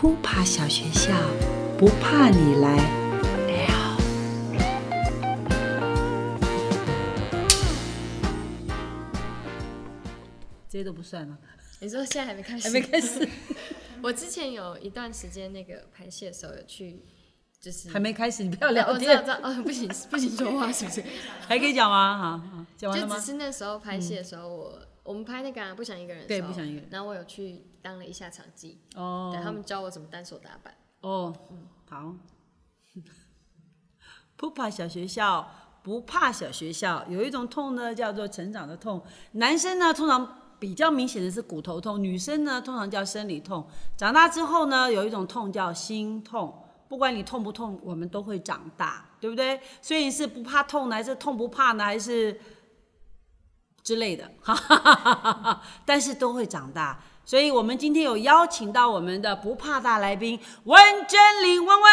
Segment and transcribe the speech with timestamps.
[0.00, 1.12] 扑爬小学校，
[1.76, 2.82] 不怕你来了。
[10.68, 11.36] 这些都不算了，
[11.80, 12.62] 你说现在还没开始？
[12.62, 13.28] 还没开始，
[14.00, 17.02] 我之前有一段时间那个排戏的时候有去，
[17.60, 21.02] 就是还没开始，你不要聊知道，知天，道，哦，不行， 不行说话是不是？
[21.40, 22.16] 还可以讲吗？
[22.16, 23.26] 好，好讲完了吗就只？
[23.26, 30.74] 是那时候拍戏的时候，我我们拍那个、啊、不想一个人的对时候不想一个人然后我有去当了一下场记，哦对他们教我怎么单手打板。
[31.00, 31.34] 哦，
[31.88, 32.14] 好。
[34.36, 35.50] 不怕小学校，
[35.82, 37.04] 不怕小学校。
[37.08, 39.04] 有一种痛呢，叫做成长的痛。
[39.32, 43.68] 男生呢，通常比较明显的是骨头痛；女生呢，通常叫生理痛。
[43.96, 46.64] 长大之后呢，有一种痛叫心痛。
[46.88, 49.60] 不管你痛不痛，我们都会长大，对不对？
[49.82, 52.40] 所以你是不怕痛呢，还是痛不怕呢，还是
[53.82, 54.30] 之类的？
[54.40, 55.62] 哈哈哈哈哈哈。
[55.84, 57.02] 但是都会长大。
[57.28, 61.90] 所以我们今天有邀请到我们的不怕大来宾温真玲温温。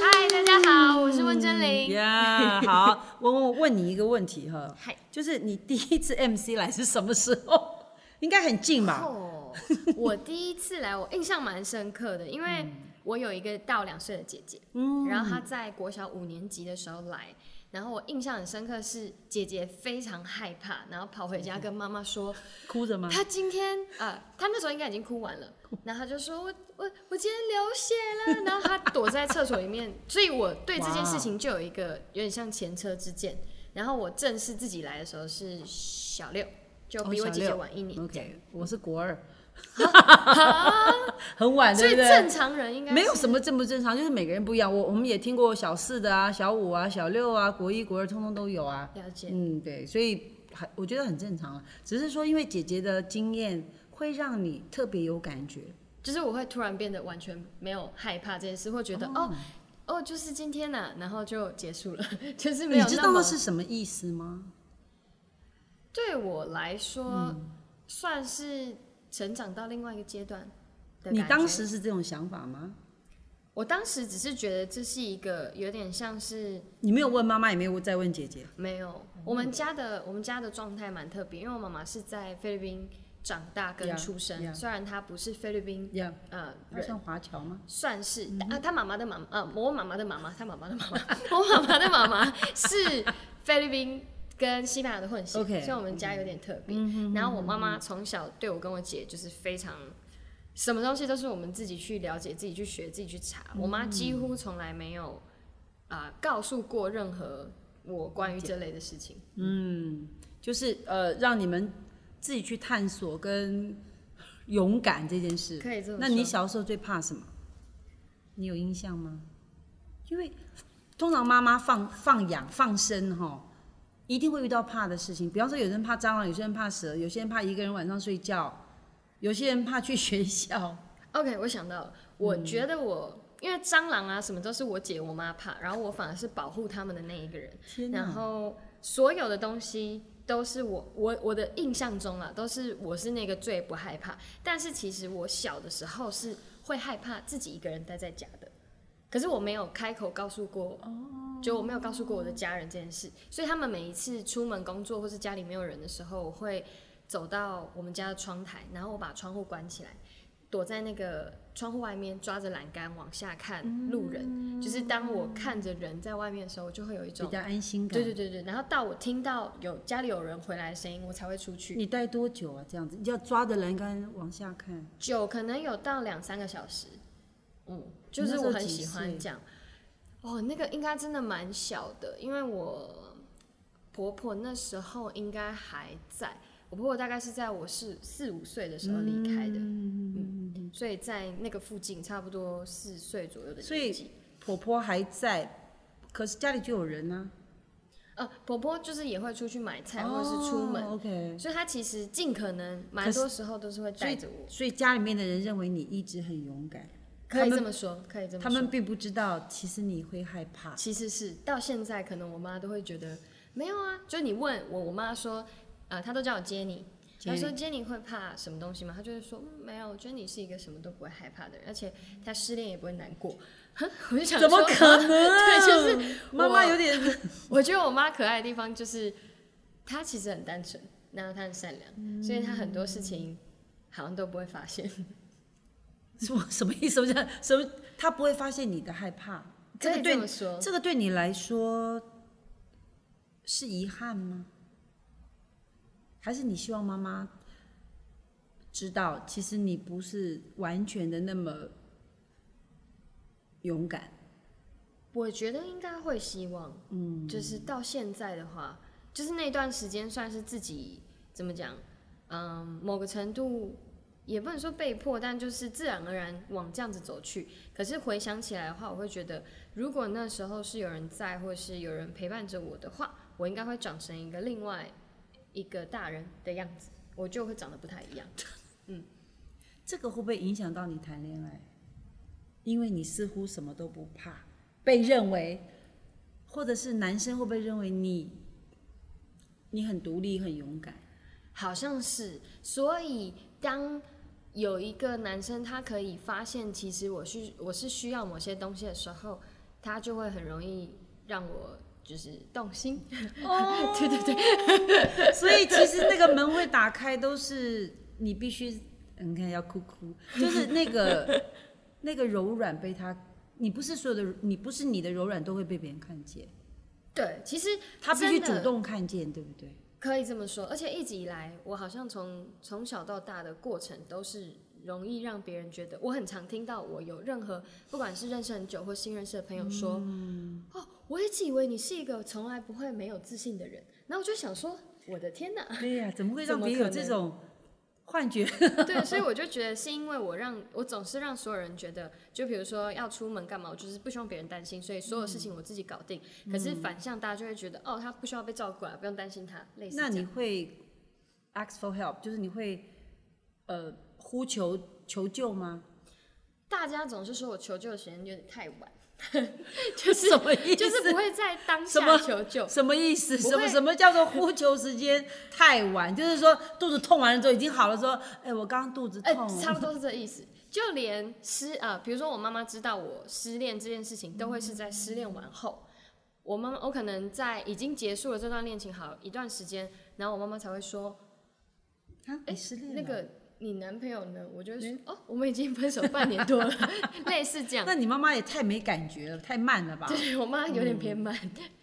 [0.00, 1.90] 嗨，大家好，我是温真玲。
[1.90, 4.66] 呀好，温温，我问你一个问题哈，
[5.12, 7.84] 就是你第一次 MC 来是什么时候？
[8.20, 9.02] 应该很近吧？
[9.04, 9.52] 哦，
[9.94, 12.66] 我第一次来，我印象蛮深刻的，因为
[13.04, 17.26] 我有一个大我两岁的姐姐，嗯，然后她在国小五年级的时候来，
[17.70, 22.34] 然后我印象很深刻是姐姐非常害怕，然后跑回家跟妈妈说，
[22.66, 23.08] 哭着吗？
[23.12, 25.52] 她今天啊，她那时候应该已经哭完了，
[25.84, 27.94] 然后她就说我我我今天流血
[28.34, 33.38] 了，然后她躲在厕所里面， 所以我对这件事情就有一个有点像前车之鉴。
[33.72, 36.44] 然后我正式自己来的时候是小六，
[36.88, 38.02] 就比我姐姐晚一年。
[38.02, 39.16] OK，我是国二，
[41.36, 41.96] 很晚，所以？
[41.96, 44.72] 正常人应该没有什么正不正常，就是每个人不一样。
[44.74, 48.90] 我我们也听过小四的啊、小五啊、小六啊、国一、国二，通通都有啊。
[48.94, 49.28] 了解。
[49.32, 55.60] 嗯，对，所以还我觉得很正常了，只是说因为姐姐的经验会让你特别有感觉。
[56.02, 59.32] 就是我会突然变得完全没有害怕这件事，会觉得哦
[59.86, 62.04] 哦就是今天呐、然后就结束了，
[62.36, 64.44] 就是没有你知道是什么意思吗？
[65.92, 67.50] 对我来说、嗯
[67.92, 68.76] 算是
[69.10, 70.50] 成长到另外一个阶段
[71.02, 72.74] 的你当时是这种想法吗？
[73.52, 78.46] 我当时只是觉得这是一个有点像是你没有问妈妈，也没有再问姐姐。
[78.56, 82.88] 没有我们家的我们家的状态蛮特别，因为我妈妈是在菲律宾
[83.22, 84.54] 长大跟出生 yeah.
[84.54, 87.60] 虽然她不是菲律宾呀、呃算华侨吗？
[87.66, 90.98] 算是嗯啊，他妈妈的妈妈，呃，我妈妈的妈妈，她妈妈的妈妈，
[91.36, 93.04] 我妈妈的妈妈是
[93.42, 94.06] 菲律宾
[94.40, 96.74] 跟西班牙的混血所以我们家有点特别。
[96.74, 99.74] 嗯然后我妈妈从小对我跟我姐就是非常，
[100.54, 103.54] 什么东西都是我们自己去了解、自己去学、自己去查。
[103.58, 105.20] 我妈几乎从来没有
[105.88, 107.50] 啊、告诉过任何
[107.82, 109.18] 我关于这类的事情。
[109.34, 110.08] 嗯，
[110.40, 111.70] 就是呃，让你们
[112.18, 113.76] 自己去探索跟
[114.46, 115.58] 勇敢这件事。
[115.58, 116.00] 可以这么说。
[116.00, 117.22] 那你小时候最怕什么？
[118.36, 119.20] 你有印象吗？
[120.08, 120.32] 因为
[120.96, 123.44] 通常妈妈放放养放生哈，
[124.10, 125.30] 一定会遇到怕的事情。
[125.30, 128.52] 比方说，有人怕蟑螂，有些人怕蛇，有些人怕一个人晚上睡觉，
[129.20, 130.76] 有些人怕去学校。
[131.14, 137.56] OK，我想到了，我嗯觉得我、因为蟑螂啊什么都是我姐我妈怕，然后我反而是保护他们的那一个人。
[137.92, 144.18] 然后所有的东西都是我我我的印象中啊，都是我是那个最不害怕。
[144.42, 148.50] 但是其实我小的时候是会害怕自己一个人待在家的，
[149.08, 150.80] 可是我没有开口告诉过，
[151.42, 156.64] 就我没有告诉过我的家人这件事，所以他们每一次出门工作或是家里没有人的时候，我会
[157.06, 159.90] 走到我们家的窗台，然后我把窗户关起来。
[160.50, 167.96] 躲在那个窗户外面，抓着栏杆往下看路人，就是当我看着人在外面的时候，我就会有一种比较安心感。
[167.96, 171.76] 对对对对，然后到我听到有家里有人回来的声音，我才会出去。
[171.76, 172.64] 你待多久啊？
[172.68, 174.84] 这样子，你要抓着栏杆往下看。
[174.98, 176.88] 久可能有到两三个小时，
[177.66, 179.40] 嗯，就是我很喜欢这样。
[180.22, 183.16] 哦，那个应该真的蛮小的，因为我
[183.92, 186.36] 婆婆那时候应该还在，
[186.68, 194.10] 我婆婆大概是在我是四五岁的时候离开的，嗯，嗯所以在那个附近差不多四岁左右的所以年纪。
[194.38, 195.72] 婆婆还在，
[196.12, 197.30] 可是家里就有人呢、
[198.14, 204.48] 呃，婆婆就是也会出去买菜或者是出门，哦 OK，所以她其实尽可能蛮多时候都是会带着我。
[204.48, 206.88] 所以家里面的人认为你一直很勇敢，
[207.30, 208.42] 可以这么说，可以这么说。
[208.42, 210.74] 他们并不知道其实你会害怕。
[210.74, 213.16] 其实是到现在，可能我妈都会觉得
[213.54, 214.00] 没有啊。
[214.08, 215.46] 就你问我，我妈说，
[215.88, 216.84] 呃，她都叫我接你。
[217.22, 218.92] 她说 Jenny 会怕什么东西吗？
[218.96, 221.92] 她就会说、嗯、没有，我觉得你是一个什么都不会害怕的人，而且
[222.24, 223.38] 她失恋也不会难过。
[223.74, 225.06] 哼 我就想怎么说可能？
[225.06, 226.98] 对，就是妈妈有点
[227.48, 229.14] 我觉得我妈可爱的地方就是，
[229.86, 233.38] 她其实很单纯，然后她很善良，所以她很多事情
[233.90, 234.90] 好像都不会发现。
[236.20, 236.94] 什么什么意思？
[236.94, 237.70] 什么叫什么？
[237.98, 239.44] 他不会发现你的害怕，
[239.78, 240.26] 这个对
[240.60, 242.00] 这个对你来说
[243.44, 244.46] 是遗憾吗？
[246.20, 247.28] 还是你希望妈妈
[248.70, 251.68] 知道，其实你不是完全的那么
[253.62, 254.12] 勇敢？
[255.12, 258.78] 我觉得应该会希望，嗯，就是到现在的话，
[259.12, 261.00] 就是那段时间算是自己
[261.32, 261.76] 怎么讲，
[262.28, 263.76] 嗯，某个程度
[264.26, 267.48] 也不能说被迫，但就是自然而然往这样子走去。
[267.74, 269.42] 可是回想起来的话，我会觉得，
[269.74, 274.88] 如果那时候是有人在，或是有人陪伴着我的话，我应该会长成一个另外
[275.52, 278.26] 一个大人的样子，我就会长得不太一样。
[278.86, 279.04] 嗯
[279.84, 281.60] 这个会不会影响到你谈恋爱？
[282.62, 284.44] 因为你似乎什么都不怕，
[284.84, 285.60] 被认为，
[286.46, 288.30] 或者是男生会不会认为你
[289.70, 290.94] 你很独立、很勇敢？
[291.52, 294.00] 好像是，所以当
[294.52, 299.40] 有一个男生他可以发现，其实我需我是需要某些东西的时候，
[299.82, 300.90] 他就会很容易
[301.26, 303.04] 让我就是动心。
[303.44, 308.80] 哦，对 对对， 所以其实那个门会打开，都是你必须，
[309.18, 311.44] 你看要哭哭，就是那个
[312.00, 313.16] 那个柔软被他，
[313.58, 316.48] 你不是所有的，你不是你的柔软都会被别人看见，
[317.14, 317.68] 对，其实
[318.00, 319.76] 他必须主动看见，对不对？
[320.00, 324.50] 可以这么说，而且一直以来，我好像从从小到大的过程都是
[324.82, 330.02] 容易让别人觉得，我很常听到我有任何不管是认识很久或新认识的朋友说，
[330.72, 334.74] 哦，我一直以为你是一个从来不会没有自信的人，然后我就想说，
[335.06, 337.38] 我的天哪，对呀、怎么会 让别人有这种
[338.10, 338.44] 幻觉？
[338.86, 346.20] 对，所以我就觉得是因为我让我总是让所有人觉得，就比如说要出门干嘛，我就是不希望别人担心，所以所有事情我自己搞定。
[346.50, 350.24] 可是反向大家就会觉得，哦，他不需要被照顾啊，不用担心他，类似那你。
[350.24, 350.76] 会
[351.54, 352.84] ask for help，就是你会
[353.66, 355.82] 呃呼求求救吗？
[356.68, 358.92] 大家总是说我求救的时间有点太晚，
[359.96, 360.76] 就是什么意思？
[360.76, 362.66] 就是不会在当下求救。
[362.68, 363.36] 什么意思？
[363.36, 366.14] 什么什么叫做呼求时间太晚？
[366.14, 370.44] 就是说肚子痛完了之后已经好了，说，哎，我刚刚肚子哎、痛，差不多是这意思。
[370.70, 375.84] 就连失啊、比如说我妈妈知道我失恋这件事情，都会是在失恋完后。
[376.42, 381.18] 我妈妈，我可能在已经结束了这段恋情好一段时间，然后我妈妈才会说，
[382.26, 383.28] 啊，哎失恋了那个
[383.62, 384.40] 你男朋友呢？
[384.54, 384.72] 我就
[385.04, 386.74] 哦，我们已经分手半年多了，
[387.26, 387.84] 类似这样。
[387.86, 390.06] 那你妈妈也太没感觉了，太慢了吧？
[390.08, 391.38] 对我妈有点偏慢，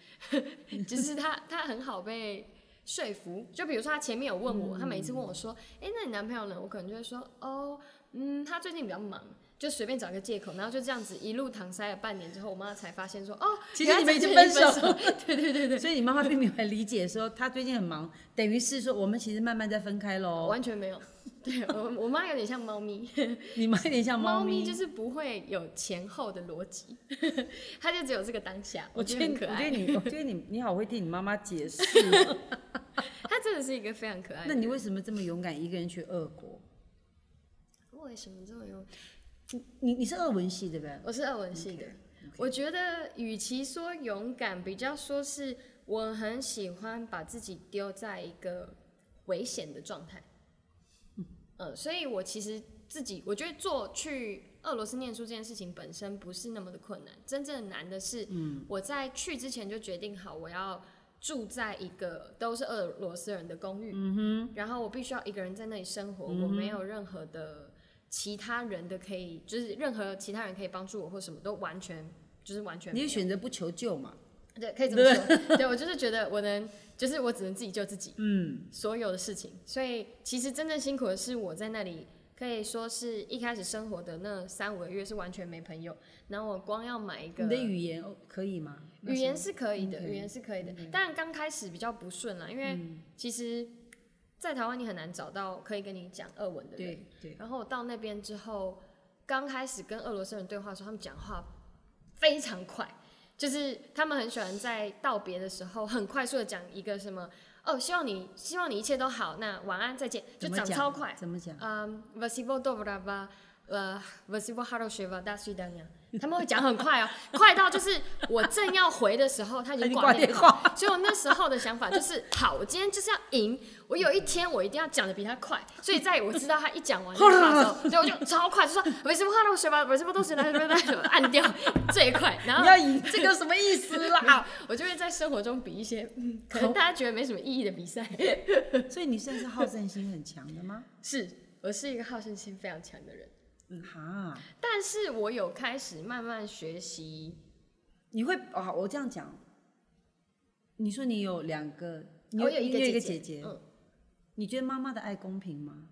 [0.87, 2.49] 就是她她很好被
[2.83, 3.45] 说服。
[3.53, 6.59] 就比如说她前面有问我，她每一次问我说，哎、那你男朋友呢？
[6.59, 7.79] 我可能就会说，哦，
[8.13, 9.21] 嗯，他最近比较忙。
[9.59, 14.95] 就随便找个借口，然后就这样子一路搪塞了半年之后，我妈才发现说，哦，其实你们已经分手这分
[15.25, 20.45] 对对对对，所以你妈妈并没有理解说她最近很忙，等于是说我们其实慢慢在分开喽。
[20.47, 21.01] 完全没有。
[21.47, 23.09] 对我我妈有点像猫咪，
[23.55, 26.97] 你妈有点像猫咪，咪就是不会有前后的逻辑，
[27.79, 28.89] 它就只有这个当下。
[28.93, 31.81] 我觉得可爱，我觉得你，我觉得你，你好会替你妈妈解释。
[33.23, 34.59] 她真的是一个非常可爱的那。
[34.59, 36.61] 你为什么这么勇敢一个人去俄国？
[37.91, 38.85] 为什么这么有？
[39.79, 40.99] 你你是俄文系对不对？
[41.05, 41.85] 我是俄文系的。
[42.35, 45.55] 我觉得，与其说勇敢，比较说是
[45.85, 48.75] 我很喜欢把自己丢在一个
[49.27, 50.21] 危险的状态。
[51.57, 60.81] 嗯，所以我其实自己，我觉得做去俄罗斯念书这件事情本身不是那么的困难，真正难的是，嗯我在去之前就决定好我要
[61.19, 67.71] 住在一个都是俄罗斯人的公寓，嗯然后我必须要一个人在那里生活，我没有任何的
[68.09, 72.07] 其他人的可以，就是任何其他人可以帮助我或什么都完全
[72.43, 74.13] 就是完全你选择不求救嘛？
[74.59, 75.57] 对，可以这么 说。
[75.57, 79.51] 对我就是觉得我能，就是我只能自己救自己，嗯，所有的事情。
[79.65, 85.95] 所以其实真正辛苦的是我在那里，可以说是一开始生活的那三五个月是完全没朋友，
[86.27, 88.83] 然后我光要买一个你的语言哦可以吗？
[89.03, 90.73] 语言是可以的语言是可以的。
[90.91, 92.77] 当然刚开始比较不顺啦，因为
[93.15, 93.67] 其实，
[94.39, 96.95] 在台湾你很难找到可以跟你讲俄文的人。
[96.95, 98.81] 对对，然后我到那边之后，
[99.25, 101.43] 刚开始跟俄罗斯人对话的时候，他们讲话
[102.15, 102.91] 非常快，
[103.37, 107.29] 就是他们很喜欢在道别的时候很快速的讲一个什么
[107.63, 111.13] 哦，希望你希望你一切都好，那晚安再见，就讲怎么讲超快。
[111.17, 111.55] 怎么讲？
[111.59, 112.29] 嗯 v a
[113.67, 115.51] 呃 v a s i v o h h e v a d a s
[115.51, 115.87] i d a n
[116.19, 120.73] 他们会讲很快哦，快到就是我正要回的时候，他已经挂电话。
[120.73, 123.59] 所以我那时候的想法就是，好，我今天就是要赢，
[123.89, 125.61] 我有一天我一定要讲的比他快。
[125.81, 129.83] 所以在我知道他一讲完的时候，所以我就超快，就说 v a s i v o h a r o s h e v a
[129.83, 131.01] v a s i v o d o s i d a n i a
[131.09, 131.43] 按掉
[131.91, 132.39] 最快。
[132.47, 134.45] 然后你要赢，这个什么意思啦？
[134.69, 136.09] 我就会在生活中比一些
[136.49, 138.07] 可能大家觉得没什么意义的比赛。
[138.89, 140.85] 所以你算是好胜心很强的吗？
[141.03, 141.29] 是。
[141.59, 143.27] 我是一个好胜心非常强的人，
[143.81, 147.35] 哈，但是我有开始慢慢学习，
[148.11, 148.71] 你会啊？
[148.71, 149.37] 我这样讲，
[150.77, 153.61] 你说你有两个，你我有一个你有一个姐姐姐，嗯，
[154.35, 155.89] 你觉得妈妈的爱公平吗？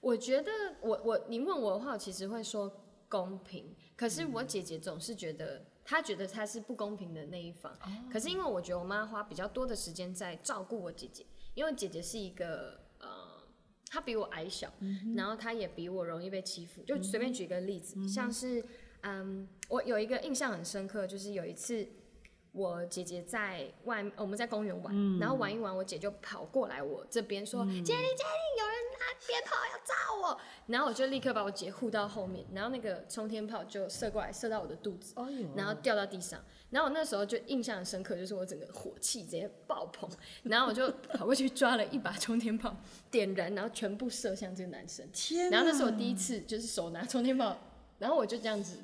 [0.00, 0.50] 我觉得
[0.82, 7.72] 我我你问我的话，我其实会说公平，可是我姐姐总是觉得她觉得她是不公平的那一方。
[8.12, 12.81] 可是因为我觉得我妈花比较多的时间在照顾我姐姐，因为姐姐是一个
[13.92, 14.72] 呃，她比我矮小，
[15.14, 16.82] 然后他也比我容易被欺负。
[16.84, 18.64] 就随便举一个例子，像是
[19.02, 21.86] 嗯，我有一个印象很深刻，就是有一次。
[22.52, 28.24] 我姐姐在外，我们在公园玩，然后玩一玩，我姐就跑过来我这边说：“姐姐，姐姐，
[28.58, 36.44] 有人拿鞭炮要炸我。”然后我就立刻把我姐护到后面，然后那个冲天炮就射过来，射到我的肚子，哦，然后掉到地上。
[36.68, 40.06] 然后我那时候就印象很深刻，就是我整个火气直接爆棚，
[40.42, 42.76] 然后我就跑过去抓了一把冲天炮，
[43.10, 45.08] 点燃，然后全部射向这个男生。
[45.10, 47.56] 天然后那是我第一次就是手拿冲天炮，
[47.98, 48.76] 然后我就这样子，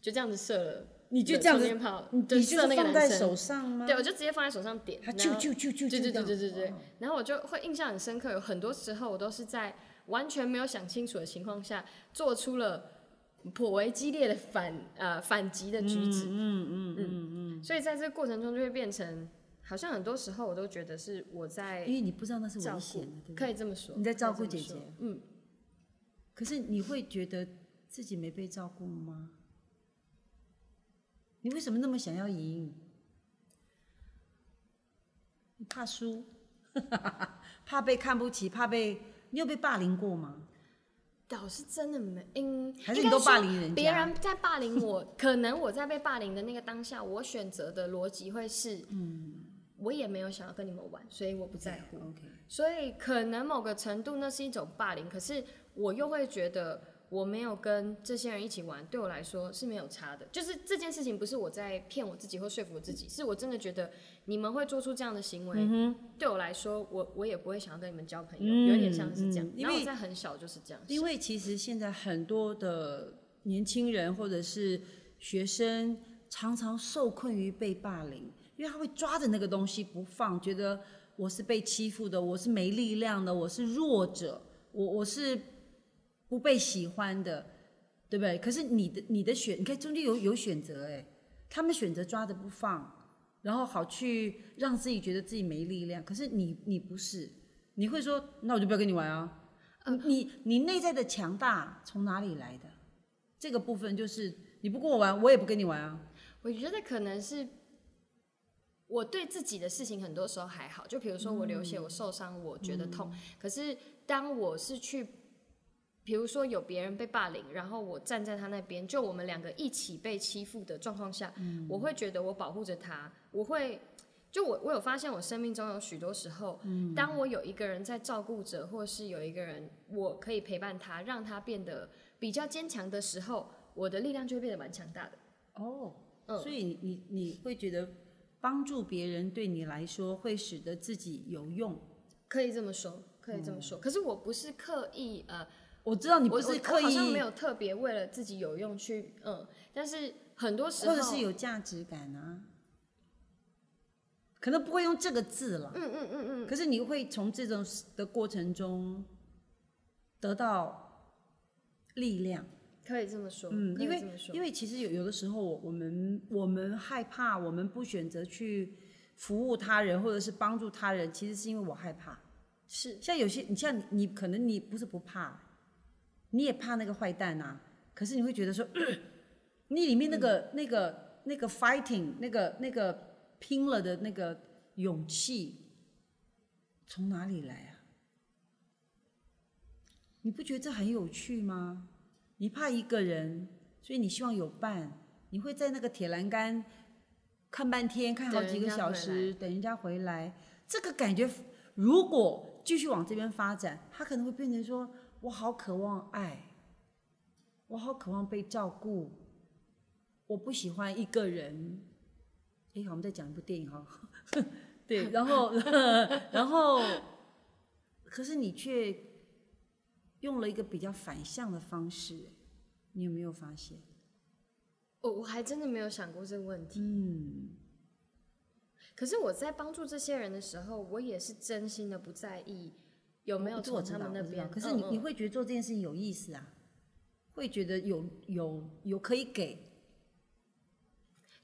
[0.00, 0.86] 就这样子射了。
[1.10, 1.66] 你就这样子
[2.10, 3.86] 你就你就放在手上吗？
[3.86, 6.74] 对，我就直接放在手上点，它然后啾啾啾啾对对对对对。
[6.98, 9.74] 然后我就会印象很深刻，有很多时候我都是在
[10.06, 12.92] 完全没有想清楚的情况下，做出了
[13.54, 16.26] 颇为激烈的反呃反击的举止。
[16.26, 19.26] 嗯嗯嗯嗯所以在这个过程中就会变成，
[19.62, 23.34] 好像很多时候我都觉得是我在因为你不知道那是危险的，对对？
[23.34, 25.18] 可以这么说，你在照顾姐姐嗯，
[26.34, 27.46] 可是你会觉得
[27.88, 29.30] 自己没被照顾吗？
[31.42, 32.74] 你为什么那么想要赢？
[35.56, 36.24] 你怕输，
[37.66, 40.46] 怕被看不起，怕被你有被霸凌过吗？
[41.26, 49.44] 倒是真的没，嗯，还是你都霸凌人家别人在霸凌我，可能我在被霸凌的那个当下，我选择的逻辑会是，嗯，
[49.76, 51.98] 我也没有想要跟你们玩，所以我不在乎。
[51.98, 60.26] OK，所以可能某个程度那是一种霸凌，可是我又会觉得我没有跟这些人一起玩，对我来说是没有差的。
[60.30, 63.90] 就是这件事情不是我在骗我自己或说服我自己，是我真的觉得
[64.26, 69.52] 你们会做出这样的行为，对我来说，我我也不会想要跟你们交朋友，嗯有点像是这样嗯。
[69.56, 74.80] 因然后为我在很小就是这样想，因为其实现在很多的年轻人或者是
[75.18, 75.96] 学生，
[76.28, 80.78] 常常受困于被霸凌，因为他会抓着那个东西不放，觉得
[81.16, 85.40] 我是被欺负的，我是没力量的，我是弱者，我我是
[86.28, 87.46] 不被喜欢的，
[88.08, 88.38] 对不对？
[88.38, 91.06] 可是你的你的选，你看中间有有选择哎，
[91.48, 92.92] 他们选择抓着不放，
[93.42, 97.30] 然后好去让自己觉得自己没力量，可是你你不是，
[97.74, 99.44] 你会说那我就不要跟你玩啊。
[100.04, 102.68] 你你内在的强大从哪里来的？
[103.38, 105.98] 这个部分就是你不跟我玩，我也不跟你玩啊。
[106.42, 107.48] 我觉得可能是
[108.86, 113.10] 我对自己的事情很多时候还好，就比如说我流血、我受伤，我觉得痛。
[113.38, 115.06] 可是当我是去，
[116.08, 121.30] 比如说有别人被霸凌，然后我站在他那边，就我们两个一起被欺负的状况下，
[121.68, 123.78] 我会觉得我保护着他，我会。
[124.30, 126.60] 就我，我有发现，我生命中有许多时候，
[126.96, 135.12] 当我有一个人在照顾着，或是有一个人我可以陪伴他，让他变得比较坚强的时候，我的力量就会变得蛮强大的。
[135.56, 135.94] 哦，
[136.26, 137.86] 嗯所以你你你会觉得
[138.40, 141.78] 帮助别人对你来说会使得自己有用。
[142.28, 143.78] 可以这么说，可以这么说。
[143.78, 145.46] 可是我不是刻意呃，
[145.88, 152.42] 我知道你不是刻意好像，没有特别为了自己有用去嗯，但是很多时候或者是有价值感啊，
[154.38, 155.72] 可能不会用这个字了。
[155.74, 157.64] 嗯嗯嗯嗯，可是你会从这种
[157.96, 159.04] 的过程中
[160.20, 161.14] 得到
[161.94, 162.44] 力量。
[162.84, 164.02] 可以这么说，嗯，因为
[164.32, 168.78] 因为其实有有的时候，我我们我们害怕，我们不选择去
[169.16, 172.18] 服务他人或者是帮助他人，其实是因为我害怕。
[172.66, 175.38] 是像有些你像你你可能你不是不怕，
[176.30, 177.60] 你也怕那个坏蛋啊，
[177.94, 178.66] 可是你会觉得说，
[179.68, 184.40] 你里面那个、那个那个 fighting 那个那个拼了的那个
[184.74, 185.66] 勇气
[186.86, 187.80] 从哪里来啊？
[190.22, 191.88] 你不觉得这很有趣吗？
[192.38, 193.48] 你怕一个人，
[193.80, 194.92] 所以你希望有伴，
[195.30, 196.64] 你会在那个铁栏杆
[197.50, 200.34] 看半天，看好几个小时，等人家回来。
[200.66, 201.28] 这个感觉，
[201.74, 206.44] 如果继续往这边发展，它可能会变成说：我好渴望爱，
[207.66, 209.12] 我好渴望被照顾，
[210.26, 211.82] 我不喜欢一个人。
[212.74, 213.86] 哎，好，我们再讲一部电影哈。
[214.86, 215.52] 对，然后，
[216.30, 216.80] 然后，
[218.04, 218.96] 可是你却
[220.20, 222.30] 用了一个比较反向的方式，
[222.92, 223.82] 你有没有发现？
[225.00, 226.80] 我我还真的没有想过这个问题。
[226.80, 227.50] 嗯，
[228.96, 232.74] 可是我在帮助这些人的时候，我也是真心的不在意
[233.28, 234.50] 有没有从这我知道他们那边？
[234.50, 236.54] 可是你、嗯嗯你会觉得做这件事情有意思啊？
[237.34, 239.70] 会觉得有有有可以给，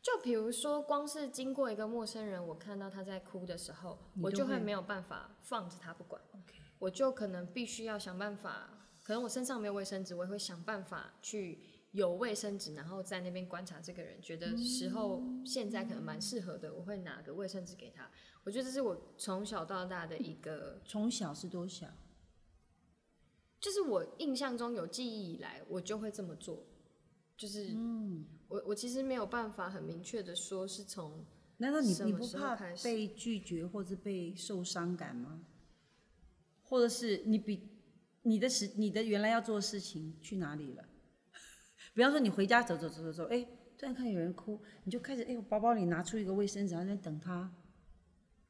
[0.02, 6.20] 就比如说，光是经过一个陌生人，我看到他在哭的时候，我就会没有办法放着他不管。
[6.78, 11.60] 我就可能必须要想办法，可能我身上没有卫生纸，我也会想办法去
[11.92, 18.10] 有卫生纸，然后在那边观察这个人，觉得时候现在可能蛮适合的，我会拿个卫生纸给他。
[18.44, 21.86] 我觉得这是我从小到大的一个，从小是多小？
[23.58, 26.64] 就是我印象中有记忆以来，我就会这么做。
[27.36, 31.24] 就是，嗯我我其实没有办法很明确的说是从
[31.56, 35.44] 难道你你不怕被拒绝或者被受伤感吗？
[36.62, 37.68] 或者是你比
[38.22, 40.84] 你的时你的原来要做的事情去哪里了？
[41.94, 43.42] 比方说你回家走走走走走，哎，
[43.78, 47.50] 突然看有人哭，你就开始哎，我包包里拿出一个卫生纸，然后在那等他，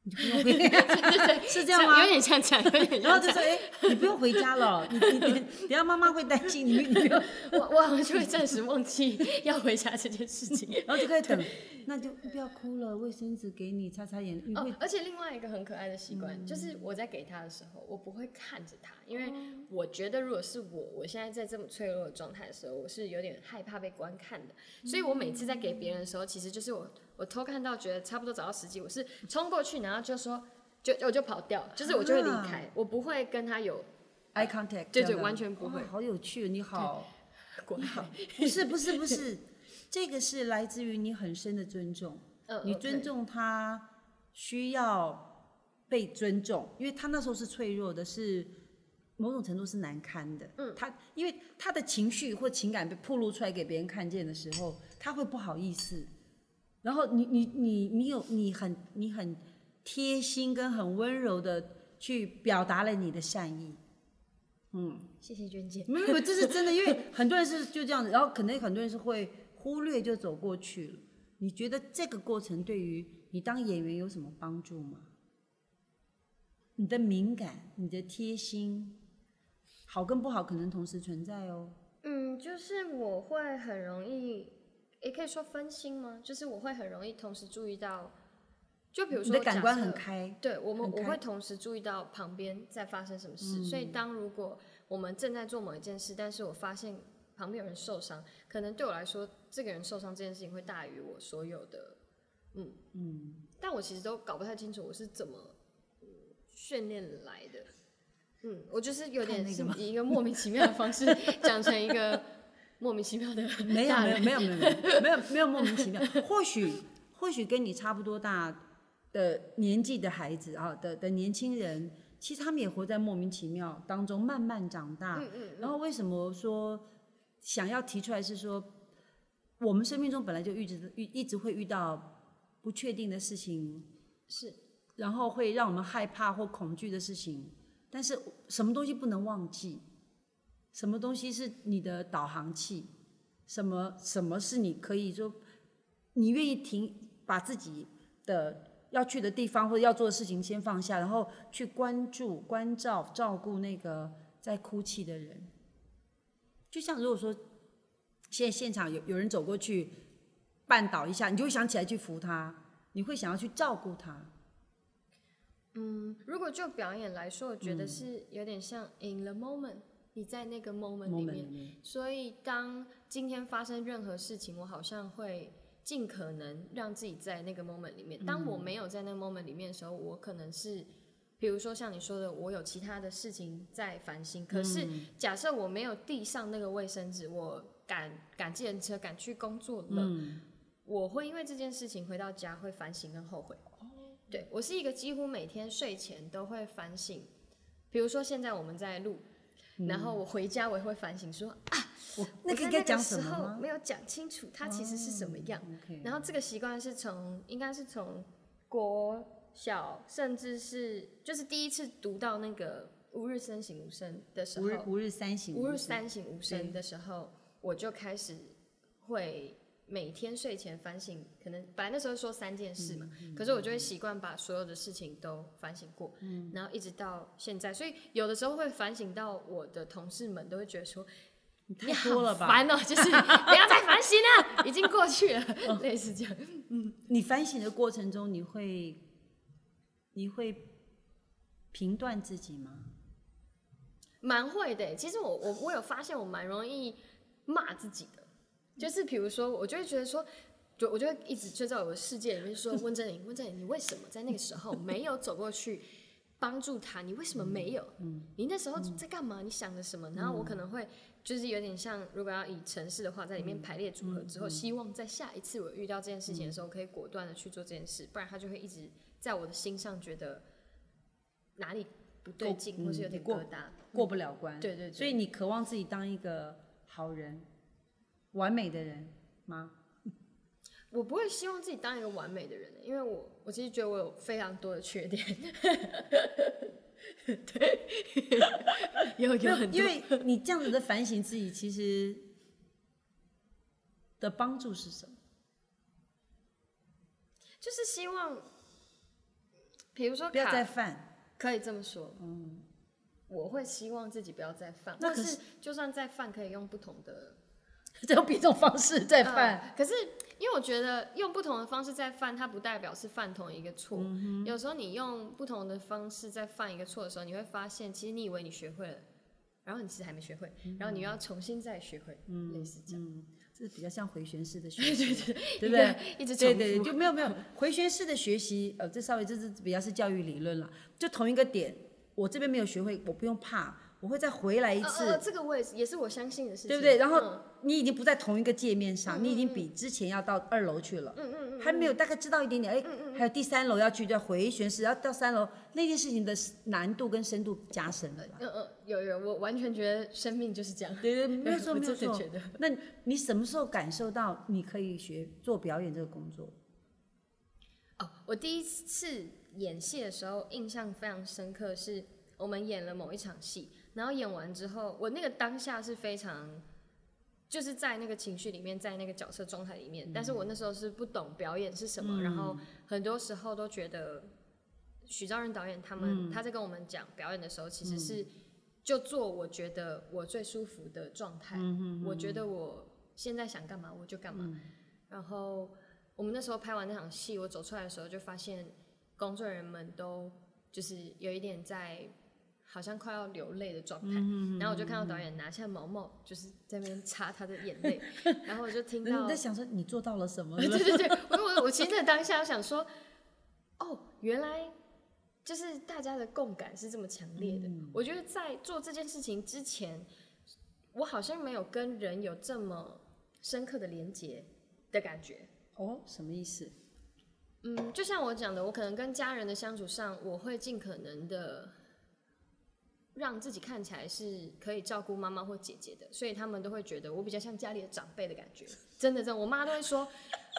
[0.05, 2.09] 你就不用回， 是这样吗有？
[2.09, 3.19] 点像这样，有点然后。
[3.25, 3.59] 就说哎，
[3.89, 6.85] 你不用回家了，你你你，等下妈妈会担心你，
[7.51, 10.69] 我我好像就会暂时忘记要回家这件事情。
[10.85, 11.43] 然后就开始等，
[11.87, 19.33] 那就不要哭了，卫生纸给你擦擦眼，哦，而且另外一个很可爱的习惯，就是我在给他的时候，我不会看着他，因为
[19.69, 24.53] 我觉得如果是我，我现在在这么脆弱的状态的时候，我是有点害怕被观看的，
[24.87, 30.43] 所以我每次在给别人的时候，其实就是我我偷看到觉得差不多找到时机，我是冲过去，然后就说
[30.83, 33.83] 就我就跑掉，就是我就会离开，我不会跟他有
[34.33, 37.05] eye contact，对对完全不会哦好有趣，你好。
[37.65, 37.85] 过来。
[38.37, 39.37] 不是不是不是，
[39.89, 43.89] 这个是来自于你很深的尊重，嗯你尊重他
[44.33, 45.49] 需要
[45.87, 48.45] 被尊重，因为他那时候是脆弱的，是
[49.15, 50.49] 某种程度是难堪的。
[50.57, 56.05] 嗯，他因为他的情绪或情感被暴露出来给别人看见的时候，他会不好意思。
[56.85, 59.35] 然后你你你你有你很你很
[59.83, 63.75] 贴心跟很温柔的去表达了你的善意。
[64.73, 65.83] 嗯谢谢娟姐。
[65.87, 70.99] 没有，这是真的，因为很多人是就这样子，然后可能很多人是会忽略就走过去了。
[71.39, 74.99] 你觉得这个过程对于你当演员有什么帮助吗？
[76.75, 78.95] 你的敏感，你的贴心，
[79.87, 81.73] 好跟不好可能同时存在哦。
[82.03, 84.45] 嗯，就是我会很容易，
[85.05, 86.19] 也可以说分心吗？
[86.23, 88.11] 就是我会很容易同时注意到，
[88.91, 96.97] 就比如你说的感官很开，对我们我会同时注意到旁边在发生什么事，所以当如果我们正在做某一件事，但是我发现
[97.37, 101.97] 旁边有人受伤，可能对我来说，这个人受伤这件事情会大于我所有的，
[102.55, 105.55] 嗯嗯，但我其实都搞不太清楚我是怎么
[106.01, 106.07] 嗯
[106.51, 107.59] 训练来的。
[108.41, 111.05] 嗯，我就是有点是以一个莫名其妙的方式
[111.41, 112.21] 讲成一个
[112.79, 116.83] 莫名其妙的没有没有没有没有没有没有莫名其妙，或许
[117.13, 118.53] 或许跟你差不多大
[119.11, 125.19] 的年纪的孩子啊的的年轻人，其实他们也活在莫名其妙当中，慢慢长大。
[125.19, 126.89] 嗯嗯然后为什么说
[127.39, 128.63] 想要提出来是说，
[129.59, 132.21] 我们生命中本来就一直遇一直会遇到
[132.61, 133.83] 不确定的事情，
[134.27, 134.53] 是
[134.97, 137.49] 然后会让我们害怕或恐惧的事情，
[137.89, 139.81] 但是什么东西不能忘记？
[140.75, 142.89] 什么东西是你的导航器？
[143.47, 145.33] 什么什么是你可以说，
[146.15, 147.87] 你愿意停，把自己
[148.25, 154.11] 的要去的地方或者要做的事情先放下，然后去关注、关照、照顾那个
[154.41, 155.47] 在哭泣的人。
[156.69, 157.33] 就像如果说
[158.29, 159.93] 现在现场有有人走过去
[160.67, 162.53] 绊倒一下，你就会想起来去扶他，
[162.91, 164.29] 你会想要去照顾他。
[165.75, 169.77] 嗯，如果就表演来说，我觉得是有点像 in the moment，
[170.15, 178.25] 你在那个 moment 里 moment 面面，所以当今天发生任何事情，我好像会尽可能让自己在那个 moment 里面。
[178.25, 180.85] 当我没有在那个 moment 里面的时候，我可能是，
[181.37, 184.45] 比如说像你说的，我有其他的事情在烦心。
[184.45, 190.09] 可是假设我没有递上那个卫生纸，我赶赶计程车赶去工作了，
[190.85, 193.57] 我会因为这件事情回到家会反省跟后悔。
[194.31, 197.21] 对我是一个几乎每天睡前都会反省，
[197.91, 199.19] 比如说现在我们在录，
[199.77, 201.77] 然后我回家我也会反省说啊，
[202.17, 203.53] 我那个应该讲那个时什么吗？
[203.55, 205.61] 候没有讲清楚它其实是什么样。
[206.03, 208.23] 然后这个习惯是从应该是从
[208.69, 209.21] 国
[209.53, 218.37] 小，甚至是就是第一次读到那个吾日三省吾身的时候，吾日三省吾日三省吾身的时候，我就开始
[219.01, 231.05] 会每天睡前反省，可能本来那时候说三件事嘛，嗯可是我就会习惯把所有的事情都反省过，嗯然后一直到现在，所以有的时候会反省到我的同事们都会觉得说。
[231.67, 232.47] 你太多了吧？
[232.47, 235.43] 烦哦，就是 不要再反省了，已经过去了，
[235.81, 236.35] 类似这样。
[236.69, 239.01] 嗯你反省的过程中，你会
[240.13, 240.69] 你会
[241.71, 242.83] 评断自己吗？
[244.21, 244.95] 蛮会的欸。
[244.95, 246.97] 其实我我我有发现，我蛮容易
[247.45, 248.24] 骂自己的，
[248.77, 250.25] 就是比如说，我就会觉得说，
[250.77, 255.81] 就我就会一直就在我的世界里面说，温真菱，温真菱，你为什么在那个时候没有走过去
[256.37, 257.01] 帮助他？
[257.01, 257.87] 你为什么没有？
[257.99, 259.41] 嗯你那时候在干嘛？
[259.41, 260.11] 你想的什么？
[260.11, 260.87] 然后我可能会
[261.23, 270.41] 就是有点像，如果要以城市的话，在里面排列组合之后，希望在下一次我遇到这件事情的时候，可以果断的去做这件事，不然他就会一直在我的心上觉得
[271.55, 271.87] 哪里
[272.21, 273.63] 不对劲，或是有点过疙瘩。
[273.93, 274.59] 过不了关。
[274.59, 277.41] 对对对所以你渴望自己当一个好人、
[278.35, 279.11] 完美的人
[279.45, 279.71] 吗？
[280.91, 285.21] 我不会希望自己当一个完美的人，因为我我其实觉得我有非常多的缺点。
[287.25, 292.15] 对，有有很多，因为你这样子的反省自己，其实
[294.19, 295.15] 的帮助是什么？
[297.59, 298.41] 就是希望，
[299.93, 301.11] 比如说不要再犯。
[301.37, 302.63] 可以这么说，嗯，
[303.27, 307.35] 我会希望自己不要再犯，或那可是是就算再犯，可以用不同的
[308.01, 309.57] 这种别种方式在犯。
[309.59, 309.93] 呃可是
[310.37, 313.99] 因为我觉得用不同的方式在犯，它不代表是犯同一个错。
[314.01, 318.97] 嗯有时候你用不同的方式在犯一个错的时候，你会发现，其实你以为你学会了，
[319.63, 322.17] 然后你其实还没学会，然后你要重新再学会，
[322.53, 323.01] 类似这样。
[323.01, 323.23] 嗯，
[323.57, 326.53] 这比较像回旋式的学习， 对对一对个一直重复。
[326.59, 330.69] 对对对，就没有没有回旋式的学习，呃，这稍微这是比较是教育理论了。
[330.99, 331.73] 就同一个点，
[332.13, 336.97] 我这边没有学会，我不用怕，我会再回来一呃次，呃这个我也是也是我相信的事情，对不对？
[336.97, 342.83] 然后嗯你已经不在同一个界面上，你已经比之前要到二楼去了，嗯嗯还没有大概知道一点点，哎，
[343.17, 346.33] 还有第三楼要去，要回旋式，要到三楼，那件事情的
[346.65, 348.23] 难度跟深度加深了？
[348.39, 350.95] 嗯嗯，有有，我完全觉得生命就是这样。
[351.01, 352.21] 对对，没有错 我没有错。
[352.59, 352.69] 那
[353.05, 356.53] 你什么时候感受到你可以学做表演这个工作？
[357.97, 359.25] 哦，我第一次
[359.55, 362.05] 演戏的时候，印象非常深刻，是
[362.37, 366.61] 我们演了某一场戏，然后演完之后，我那个当下是非常，
[367.47, 374.23] 就是在那个情绪里面，在那个角色状态里面，但是我那时候是不懂表演是什么，然后很多时候都觉得
[375.05, 378.27] 许昭仁导演他们、他在跟我们讲表演的时候，其实是
[378.83, 381.57] 就做我觉得我最舒服的状态，
[382.05, 384.59] 我觉得我现在想干嘛我就干嘛，
[385.09, 385.69] 然后。
[386.17, 388.65] 我们那时候拍完那场戏，我走出来的时候就发现
[389.17, 390.31] 工作人员们都
[390.71, 392.09] 就是有一点在
[392.65, 394.13] 好像快要流泪的状态，
[394.59, 398.01] 然后我就看到导演拿下毛毛，就是在那边擦他的眼泪，
[398.45, 400.57] 然后我就听你到在想说你做到了什么？
[400.57, 402.85] 对对对，我我我其实在当下我想说，
[403.79, 404.69] 哦，原来
[405.45, 407.69] 就是大家的共感是这么强烈的。
[407.93, 410.05] 我觉得在做这件事情之前，
[410.93, 412.99] 我好像没有跟人有这么
[413.41, 414.43] 深刻的连接
[414.91, 415.47] 的感觉。
[415.75, 416.69] 哦，什么意思？
[417.63, 421.69] 嗯，就像我讲的，我可能跟家人的相处上，我会尽可能的
[423.15, 428.65] 让自己看起来是可以照顾妈妈或姐姐的，所以他们都会觉得我比较像家里的长辈的感觉。
[428.97, 430.07] 真的，真的，我妈都会说，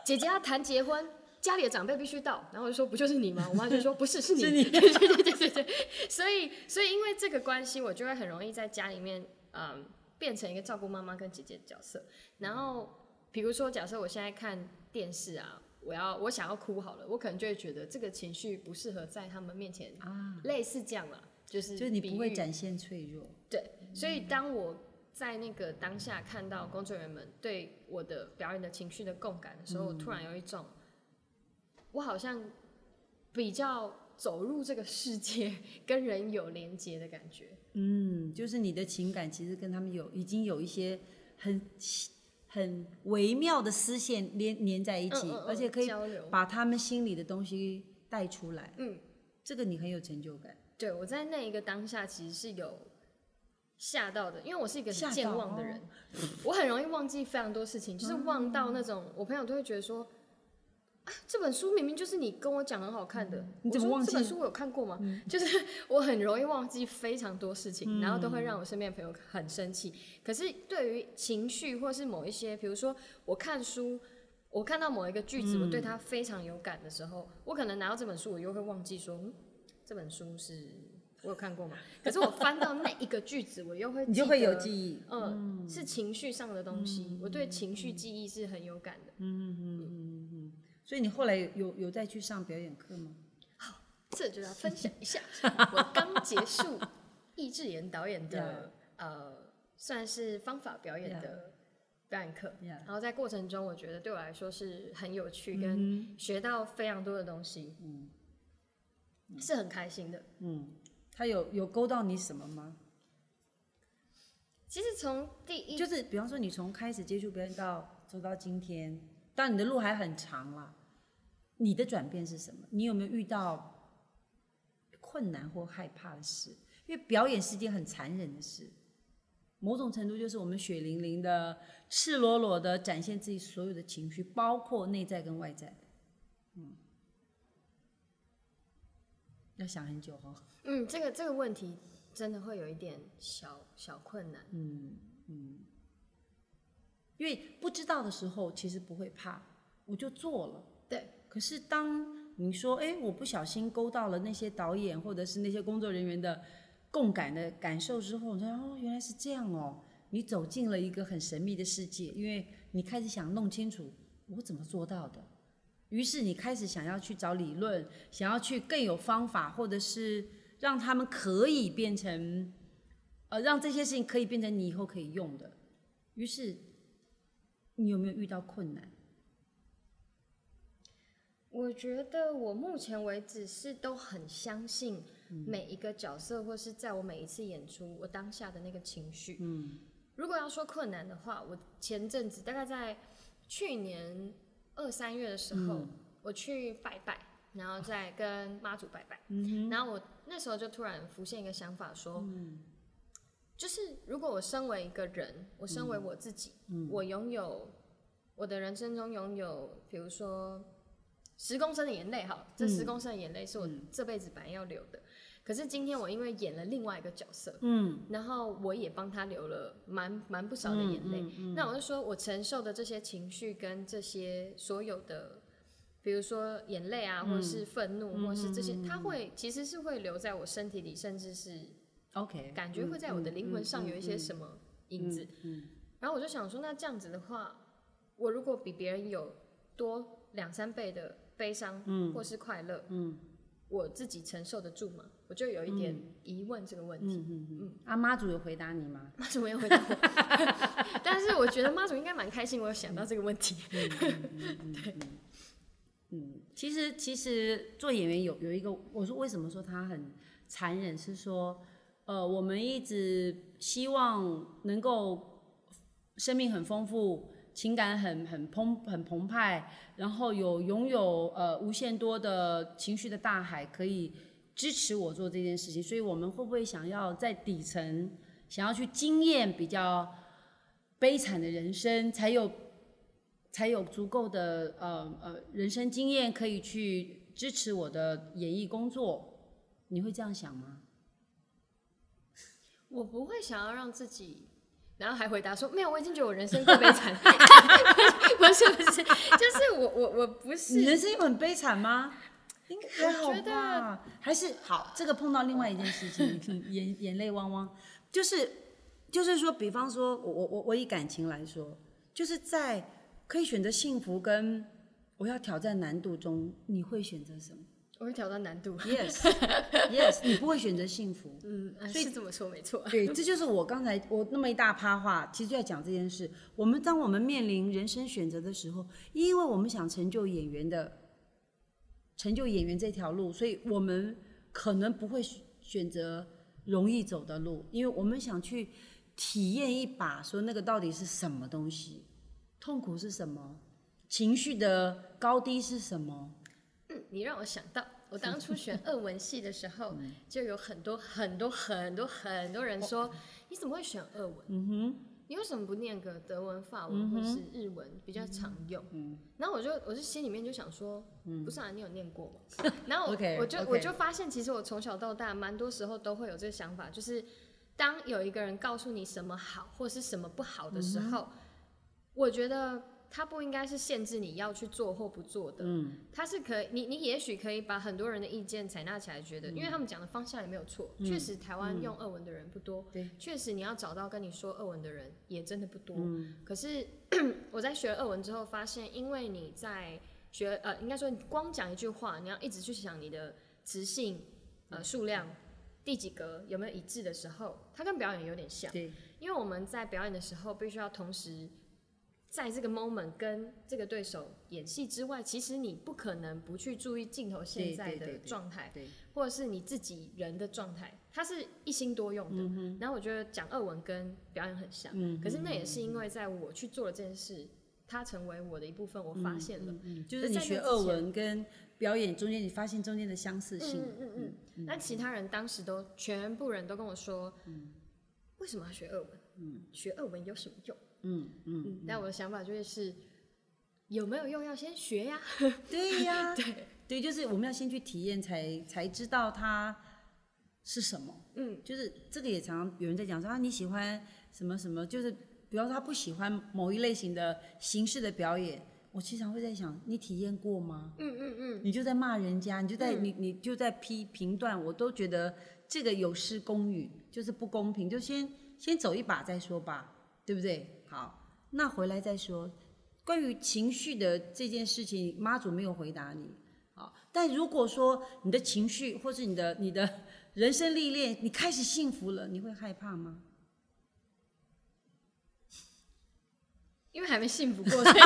[0.04, 1.08] 姐姐要谈结婚，
[1.40, 2.44] 家里的长辈必须到。
[2.52, 3.46] 然后我就说，不就是你吗？
[3.48, 4.40] 我妈就说，不是，是你。
[4.42, 6.08] 是你 对对对对对对。
[6.08, 9.84] 所以，所以因为这个关系，我就会很容易在家里面，嗯，
[10.18, 12.04] 变成一个照顾妈妈跟姐姐的角色。
[12.38, 12.88] 然后，
[13.30, 23.30] 比如说，假设我现在看电视啊，我要我想要哭好了，我可能就会觉得这个情绪不适合在他们面前啊，类似这样啦，就是就是你不会展现脆弱。
[23.48, 23.62] 对，
[23.94, 24.76] 所以当我
[25.12, 30.66] 在那个当下看到工作人员们对我的表演的情绪的共感的时候，我突然有一种，
[31.92, 32.44] 我好像
[33.32, 35.54] 比较走入这个世界，
[35.86, 37.56] 跟人有连接的感觉。
[37.74, 40.98] 嗯，就是你的情感其实跟他们有已经有一些
[41.38, 41.60] 很
[42.46, 45.88] 很微妙的丝线连连在一起，嗯嗯嗯而且可以。
[46.30, 48.74] 把他们心里的东西带出来。
[48.78, 48.98] 嗯，
[49.44, 50.56] 这个你很有成就感。
[50.78, 52.78] 对我在那一个当下其实是有
[53.78, 55.80] 吓到的，因为我是一个很健忘的人，
[56.44, 60.06] 我很容易忘记非常多事情，就是忘到那种我朋友都会觉得说。
[61.06, 64.98] 啊，这本书明明就是你跟我讲很好看的，嗯你怎么忘记嗯这本书我有看过吗？
[65.28, 69.94] 就是 我很容易忘记非常多事情，然后都会让我身边的朋友很生气。
[70.24, 74.00] 可是对于情绪或是某一些，比如说我看书，
[74.50, 79.32] 我看到某一个句子，我对它非常有感的时候，我可能拿到这本书，我又会忘记说，嗯，
[79.86, 80.66] 这本书是
[81.22, 81.78] 我有看过嘛？
[82.02, 85.00] 可是我翻到那一个句子，我又会你就会有得记忆。
[85.10, 90.52] 嗯，是情绪上的东西，我对情绪记忆是很有感的嗯嗯嗯。
[90.84, 93.14] 所以你后来有有再去上表演课吗？
[93.56, 95.20] 好这就要分享一下，
[95.72, 96.78] 我刚结束
[97.36, 99.36] 易智言导演的呃，
[99.76, 101.52] 算是方法表演的
[102.08, 108.08] 表演课然后在过程中，我觉得对我来说是很有趣，跟学到非常多的东西，嗯，
[109.38, 110.24] 是很开心的。
[110.38, 110.68] 嗯
[111.12, 112.76] 他有有勾到你什么吗？
[114.68, 119.00] 其实从第一就是比方说你从开始接触表演到走到今天，
[119.34, 120.74] 当然你的路还很长啦，
[121.56, 122.66] 你的转变是什么？
[122.70, 123.94] 你有没有遇到
[125.00, 126.50] 困难或害怕的事？
[126.86, 128.70] 因为表演是一件很残忍的事，
[129.58, 131.58] 某种程度就是我们血淋淋的、
[131.88, 135.74] 赤裸裸的展现自己所有的情绪，包括内在跟外在。
[136.54, 136.74] 嗯，
[139.56, 140.34] 要想很久哦。
[140.64, 141.78] 嗯，这个这个问题
[142.12, 144.44] 真的会有一点小小困难。
[144.52, 144.96] 嗯
[145.28, 145.58] 嗯
[147.18, 149.40] 因为不知道的时候，其实不会怕，
[149.86, 150.62] 我就做了。
[150.86, 156.42] 对，可是当你说，哎，我不小心勾到了那些导演或者是那些工作人员的
[156.90, 163.90] 共感的感受之后，你说，哦，原来是这样哦，你走进了一个很神秘的世界，因为你开始想弄清楚
[164.26, 165.24] 我怎么做到的，
[165.90, 172.52] 于是你开始想要去找理论，想要去更有方法，或者是让他们可以变成，
[173.28, 175.52] 呃，让这些事情可以变成你以后可以用的，
[176.14, 176.56] 于是
[177.76, 178.90] 你有没有遇到困难？
[181.50, 185.02] 我觉得我目前为止是都很相信
[185.46, 189.38] 每一个角色，或是在我每一次演出，我当下的那个情绪。
[189.40, 189.78] 嗯，
[190.16, 192.98] 如果要说困难的话，我前阵子大概在
[193.48, 194.34] 去年
[194.76, 195.80] 二三月的时候，
[196.22, 197.18] 我去拜拜，
[197.52, 199.20] 然后再跟妈祖拜拜。
[199.28, 202.24] 嗯然后我那时候就突然浮现一个想法，说，
[203.56, 206.52] 就是如果我身为一个人，我身为我自己，
[206.90, 207.72] 我拥有
[208.34, 210.64] 我的人生中拥有，比如说。
[211.38, 214.98] 十公升的眼泪，哈，这十公升的眼泪是我这辈子本来要流的。
[215.46, 221.22] 可是今天我因为演了另外一个角色，嗯，然后我也帮他流了蛮蛮不少的眼泪。
[221.54, 225.40] 那我就说我承受的这些情绪跟这些所有的，
[226.02, 231.60] 比如说眼泪啊，或者是愤怒，或是这些，他会其实是会留在我身体里，甚至是
[232.14, 235.24] OK，感觉会在我的灵魂上有一些什么影子。
[236.00, 237.56] 然后我就想说，那这样子的话，
[238.16, 239.36] 我如果比别人有
[239.76, 241.18] 多两三倍的。
[241.38, 243.18] 悲伤，或是快乐，嗯，
[243.68, 245.04] 我自己承受得住吗？
[245.28, 247.16] 我就有一点疑问这个问题。
[247.16, 247.72] 嗯嗯嗯。
[247.84, 249.12] 啊，妈祖有回答你吗？
[249.18, 249.96] 妈祖没有回答我，
[251.02, 253.56] 但是我觉得妈祖应该蛮开心，我有想到这个问题。
[253.70, 254.94] 对，
[256.10, 260.12] 嗯，其实其实做演员有有一个，我说为什么说他很
[260.46, 261.60] 残忍，是说，
[262.04, 265.42] 呃，我们一直希望能够
[266.16, 267.32] 生命很丰富。
[267.56, 274.12] 情感很很澎很澎湃，然后有拥有呃无限多的情绪的大海可以
[274.56, 278.10] 支持我做这件事情，所以我们会不会想要在底层
[278.48, 280.12] 想要去经验比较
[280.98, 282.50] 悲惨的人生，才有
[283.52, 289.38] 才有足够的呃呃人生经验可以去支持我的演艺工作？
[289.88, 290.80] 你会这样想吗？
[292.88, 294.48] 我不会想要让自己。
[294.98, 297.14] 然后还回答说没有，我已经觉得我人生够悲惨。
[298.38, 300.78] 不是不是，就是我我我不是。
[300.78, 302.14] 你人生有很悲惨吗？
[302.68, 304.04] 应该还好吧？
[304.20, 304.92] 还是好？
[304.96, 307.68] 这个碰到另外一件事情， 眼眼泪汪汪，
[308.10, 308.50] 就是
[309.10, 311.78] 就是说，比方说我我我我以感情来说，
[312.12, 312.88] 就是在
[313.26, 314.64] 可以选择幸福跟
[315.16, 317.58] 我要挑战难度中，你会选择什么？
[317.98, 322.80] 我会挑战难度，Yes，Yes， 你不会选择幸福，嗯，所以是这么说没错。
[322.90, 326.30] 对，这就是我刚才我那么一大趴话，其实就在讲这件事。
[326.54, 330.92] 我们当我们面临人生选择的时候，因为我们想成就演员的，
[332.16, 334.16] 成就演员这条路，所以我们
[334.52, 335.20] 可能不会
[335.60, 336.26] 选择
[336.64, 338.70] 容易走的路，因为我们想去
[339.14, 342.04] 体验一把，说那个到底是什么东西，
[342.58, 343.60] 痛苦是什么，
[344.08, 346.32] 情绪的高低是什么。
[347.10, 349.94] 你让我想到，我当初 选二文系的时候，
[350.28, 353.10] 就有很多很多很多很多人说，
[353.48, 354.36] 你怎么会选二文？
[354.48, 354.96] 嗯哼，
[355.28, 358.84] 你为什么不念个德文、法文或是日文比较常用？
[358.92, 361.04] 嗯，然后我就我就心里面就想说，
[361.44, 362.70] 不是啊，你有念过吗？
[362.86, 367.24] 然后我我就我就发现，其实我从小到大，蛮多时候都会有这个想法，就是
[367.76, 371.28] 当有一个人告诉你什么好或是什么不好的时候，
[372.14, 372.82] 我觉得。
[373.10, 386.86] 它不应该是限制你要去做或不做的，嗯，它是可以，你你也许可以把很多人的意见采纳起来，觉得，因为他们讲的方向也没有错，确实台湾用俄文的人不多，对，确实你要找到跟你说俄文的人也真的不多，嗯，可是
[387.50, 389.98] 我在学俄文之后发现，因为你在
[390.32, 394.20] 学，呃，应该说你光讲一句话，你要一直去想你的词性，
[394.68, 395.26] 呃，数量
[395.84, 401.48] 第几格有没有一致的时候，它跟表演有点像，对，因为我们在表演的时候必须要同时。
[402.36, 412.76] 在这个 moment 跟这个对手演戏之外，其实你不可能不去注意镜头现在的状态，对，或者是你自己人的状态，它是一心多用的。
[412.78, 417.48] 然后我觉得讲二文跟表演很像，嗯可是那也是因为在我去做了这件事，
[417.88, 419.74] 它成为我的一部分，我发现了。
[419.84, 421.42] 嗯，就是你学二文跟
[421.78, 423.80] 表演中间，你发现中间的相似性。
[423.80, 424.66] 嗯嗯嗯。
[424.66, 427.32] 那其他人当时都全部人都跟我说，
[428.36, 429.08] 为什么要学二文？
[429.38, 430.76] 嗯，学二文有什么用？
[431.08, 432.92] 嗯嗯，嗯，但我的想法就会是，
[433.88, 435.20] 有没有用要先学呀。
[435.70, 439.74] 对呀， 对，对，就是我们要先去体验才才知道它
[440.64, 441.14] 是什么。
[441.36, 445.10] 嗯，就是这个也常常有人在讲说啊，你喜欢什么什么，就是
[445.48, 450.92] 比方说他不喜欢某一类型的形式的表演，我经常会在想，你体验过吗？
[450.98, 455.32] 嗯嗯嗯，你就在骂人家，你就在、嗯你你就在批评断，我都觉得
[455.68, 460.82] 这个有失公允，就是不公平，就先先走一把再说吧，对不对？
[460.88, 461.18] 好，
[461.50, 462.50] 那回来再说。
[463.04, 466.36] 关于情绪的这件事情，妈祖没有回答你。
[466.74, 470.00] 好，但如果说你的情绪或是你的你的
[470.34, 473.20] 人生历练，你开始幸福了，你会害怕吗？
[476.92, 477.94] 因为还没幸福过，所以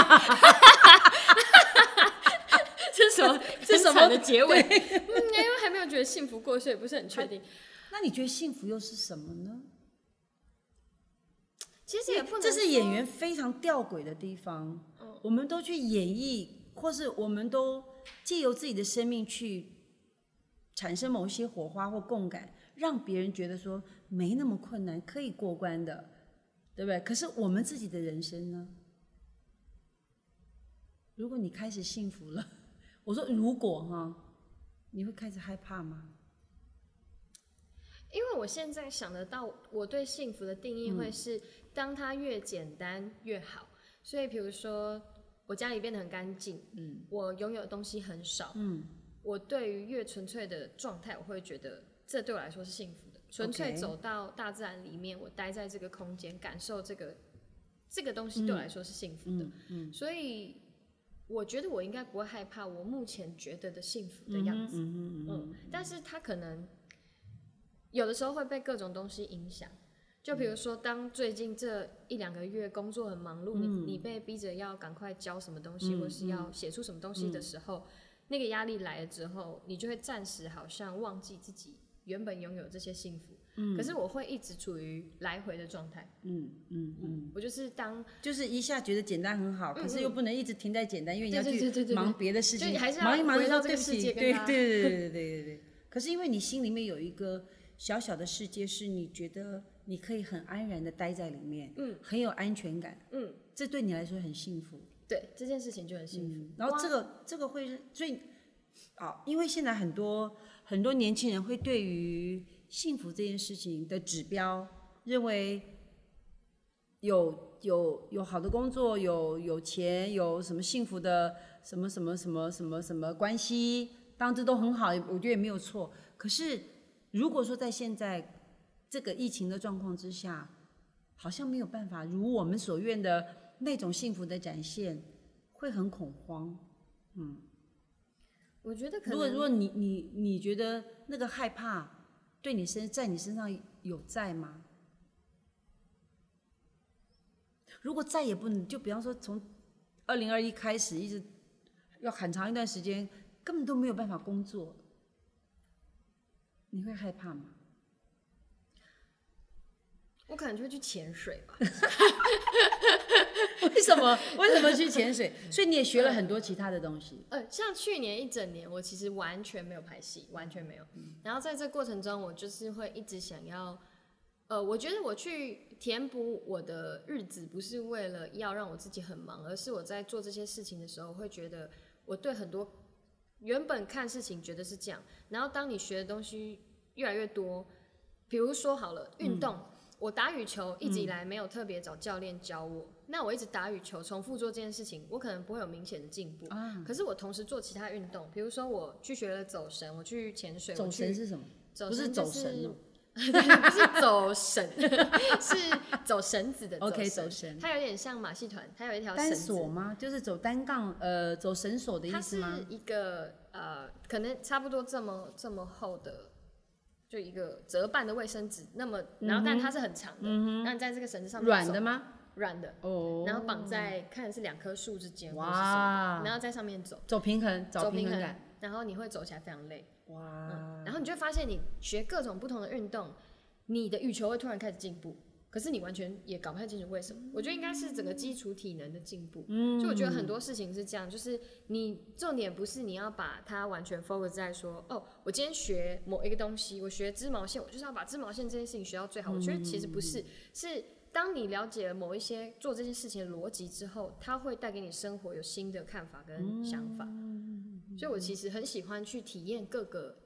[2.95, 3.43] 这是什么？
[3.65, 4.61] 这是什么的结尾？
[4.61, 7.41] 嗯，因为还没有觉得幸福过，所以不是很确定。
[7.91, 9.61] 那你觉得幸福又是什么呢？
[11.91, 13.05] 其实也不能，这是演员。
[13.05, 14.79] 非常吊诡的地方。
[15.23, 17.83] 我们都去演绎，或是我们都
[18.23, 19.73] 借由自己的生命去
[20.77, 26.09] 产生某一些火花或共感，让别人觉得说没那么困难，可以过关的，
[26.77, 27.01] 对不对？
[27.01, 28.69] 可是我们自己的人生呢？
[31.17, 32.53] 如果你开始幸福了，
[33.03, 34.15] 我说如果哈，
[34.93, 36.05] 你会开始害怕吗？
[38.13, 41.41] 因为我现在想得到，我对幸福的定义会是，
[41.73, 43.69] 当它越简单越好。
[44.03, 45.01] 所以，比如说
[45.47, 48.85] 我家里变得很干净，嗯，我拥有的东西很少，嗯，
[49.23, 53.21] 我对于越纯粹的状态，我会觉得这对我来说是幸福的。
[53.29, 57.17] 纯粹走到大自然里面，我待在这个空间，感受这个
[57.89, 59.45] 这个东西，对我来说是幸福的。
[59.45, 60.57] 嗯嗯所以，
[61.29, 64.81] 我觉得我应该不会害怕我目前觉得的幸福的样子。
[64.81, 66.67] 嗯嗯嗯嗯，但是他可能
[67.93, 69.69] 有的时候会被各种东西影响。
[70.23, 77.87] 就比如说，当最近这一两个月工作很忙碌，你你被逼着要赶快交什么东西，或是要写出什么东西的时候，
[78.29, 83.35] 那个压力来了之后，你就会暂时好像忘记自己原本拥有这些幸福。
[83.57, 86.07] 嗯，可是我会一直处于来回的状态。
[86.23, 87.33] 嗯嗯嗯。
[87.35, 95.61] 我就是当就是一下觉得简单很好，可是又不能一直停在简单，因为你要去忙别的事情，就你还是要忙一忙就回到这个世界对对对对对对对。
[95.89, 97.43] 可是因为你心里面有一个
[97.81, 104.79] 小小的世界，是你觉得你可以很安然的待在里面，嗯，很有安全感，嗯，这对你来说很幸福。
[105.09, 106.47] 对这件事情就很幸福。
[106.59, 108.21] 然后这个这个会是所以
[108.97, 114.69] 啊，因为现在很多很多年轻人会对于幸福这件事情的指标，
[115.05, 115.63] 认为
[117.01, 123.89] 有有有好的工作，有有钱，有什么幸福的什么什么什么什么什么关系，
[124.19, 125.91] 当这都很好，我觉得也没有错。
[126.19, 126.61] 可是
[127.11, 128.35] 如果说在现在
[128.89, 130.49] 这个疫情的状况之下，
[131.17, 135.03] 好像没有办法如我们所愿的那种幸福的展现，
[135.53, 136.59] 会很恐慌。
[137.15, 137.43] 嗯
[138.63, 141.91] 我觉得可能如果如果你你你觉得那个害怕
[142.43, 144.63] 对你身在你身上有在吗？
[147.81, 149.41] 如果再也不能，就比方说从
[150.05, 151.23] 二零二一开始，一直
[152.01, 153.09] 要很长一段时间，
[153.43, 154.77] 根本都没有办法工作，
[156.71, 157.55] 你会害怕吗？
[160.29, 161.57] 我可能就会去潜水吧。
[163.75, 164.17] 为什么？
[164.39, 165.33] 为什么去潜水？
[165.51, 167.27] 所以你也学了很多其他的东西。
[167.31, 170.85] 呃，像去年一整年，我其实完全没有拍戏，完全没有。
[171.25, 173.77] 然后在这过程中，我就是会一直想要，
[174.47, 181.69] 呃，我觉得我去填补我的日子，不是为了要让我自己很忙，而是我在做这些事情的时候，会觉得
[182.05, 182.73] 我对很多
[183.41, 186.61] 原本看事情觉得是这样，然后当你学的东西
[186.95, 187.67] 越来越多，
[188.29, 189.59] 比如说好了，运动。
[189.99, 196.47] 我打羽球一直以来没有特别找教练教我，那我一直打羽球，重复做这件事情，我可能不会有明显的进步。
[196.47, 201.45] 啊，可是我同时做其他运动，比如说我去学了走神，我去潜水，走神是什么？
[201.75, 202.75] 走不是走神哦。
[203.17, 204.69] 是走绳，
[205.41, 205.57] 是
[206.05, 207.59] 走绳子的 OK，走走绳。
[207.59, 209.47] 它有点像马戏团，它有一条单绳子。
[209.47, 209.97] 索，吗？
[209.99, 212.59] 就是走单杠，呃，走绳索的意它是思吗？
[212.69, 216.31] 一个呃，可能差不多这么这么厚的，
[217.09, 220.29] 就一个折半的卫生纸，那么然后但它是很长的，
[220.65, 222.03] 那你在这个绳子上面软的吗？
[222.37, 223.25] 软的，哦。
[223.27, 233.13] 然后绑在看是两棵树之间或是什哇的，然后在上面走，走平衡，走平衡找平衡感，，然后你会走起来非常累，哇嗯，然后你就会发现你学各种不同的运动，
[233.67, 235.17] 你的羽球会突然开始进步。
[235.49, 239.45] 可是你完全也搞不太清楚为什么，我觉得应该是整个基础体能的进步。
[239.49, 249.33] 嗯，就我觉得很多事情是这样，就是你重点不是你要把它完全 focus 在说，哦，我今天学某一个东西，我学织毛线，我就是要把织毛线这件事情学到最好。
[249.33, 257.05] 我觉得其实不是，是当你了解了某一些做这件事情的逻辑之后，它会带给你生活有新的看法跟想法。
[258.01, 260.17] 所以我其实很喜欢去体验各个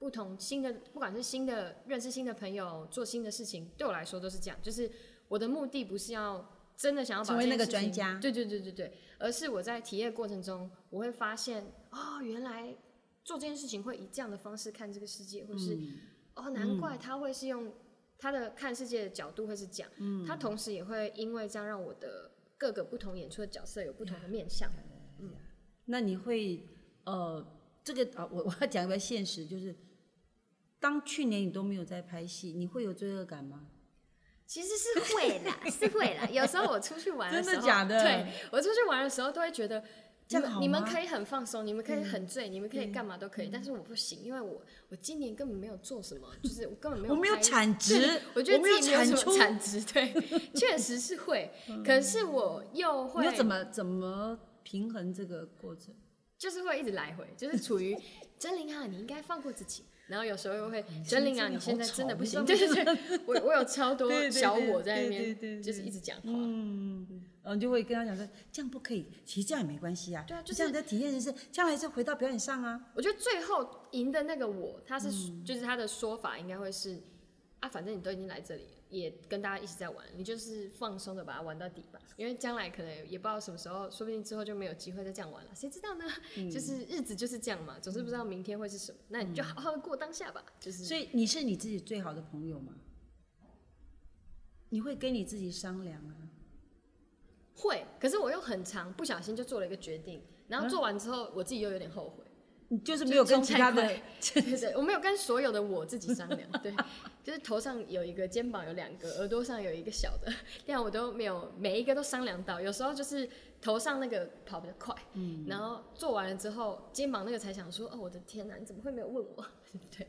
[0.00, 4.58] 不同新的，不管是新的认识新的朋友，做新的事情，对我来说都是这样。
[4.60, 4.90] 就是
[5.28, 6.44] 我的目的不是要
[6.76, 12.76] 真的想要把成为那个专家对对对对对，而是我在体验过程中，我会发现哦，原来
[13.22, 15.98] 做这件事情会以这样的方式看这个世界，或是、嗯
[16.34, 17.72] 哦，难怪他会是用
[18.18, 24.68] 他的看世界的角度会是这样，嗯他同时也会因为这样让我的各个不同演出的角色有不同的面向。
[25.86, 26.64] 那你会
[27.04, 27.46] 呃，
[27.82, 29.74] 这个啊，我我要讲一个现实，就是
[30.78, 33.66] 当去年你都没有在拍戏，你会有罪恶感吗？
[34.46, 36.28] 其实是会啦，是会啦。
[36.30, 39.82] 有时候我出去玩的时候，真的假的对我出去玩的时候都会觉得。
[40.30, 50.12] 这样你们可以很放松，你们可以很醉，你们可以干嘛都可以，但是我不行，因为我我今年根本没有做什么，就是我根本没有我没有产值我觉得自己没有什产出么产值，对，
[50.54, 51.50] 确实是会，
[51.84, 55.92] 可是我又会你要怎么怎么平衡这个过程？
[56.40, 57.94] 就是会一直来回，就是处于
[58.38, 59.84] 真灵啊，你应该放过自己。
[60.06, 62.42] 然后有时候又会真灵啊，你现在真的不行。
[62.44, 66.22] 对对对，我我有超多小我在那边，对就是一直讲话。
[66.24, 67.06] 嗯，
[67.44, 70.24] 然后就会跟他讲说，这样不可以，其实这样也没关系啊。
[70.26, 72.90] 对啊就是这样的体验人生，将来是回到表演上啊。
[72.94, 75.10] 我觉得最后赢的那个我，他是、
[75.44, 77.00] 就是他的说法应该会是
[77.60, 81.98] 啊，反正你都已经来这里了，也跟大家一起在玩，你就是放松的把它玩到底吧。
[82.16, 86.04] 因为将来可能也不知道什么时候，说不定之后就没有机会再这样玩了，谁知道呢？
[86.50, 90.44] 就是日子就是这样嘛，总是不知道明天会是什么，那你就好好的过当下吧。
[90.58, 92.74] 就是所以你是你自己最好的朋友吗？
[94.68, 96.14] 你会跟你自己商量啊？
[97.54, 102.24] 会，可是我又很长，不小心就做了一个决定，然后做完之后，我自己又有点后悔。
[102.72, 106.72] 你就是没有跟其他的对 对，我没有跟所有的我自己商量，对，
[107.24, 110.32] 就是头上有一个，肩膀有两个，耳朵上有一个小的，
[110.64, 112.60] 这样我都没有每一个都商量到。
[112.60, 113.28] 有时候就是
[113.60, 119.44] 头上那个跑比较快，嗯，然后做完了之后，肩膀那个才想说，哦，我的天哪，你怎么会没有问我？
[119.90, 120.06] 对，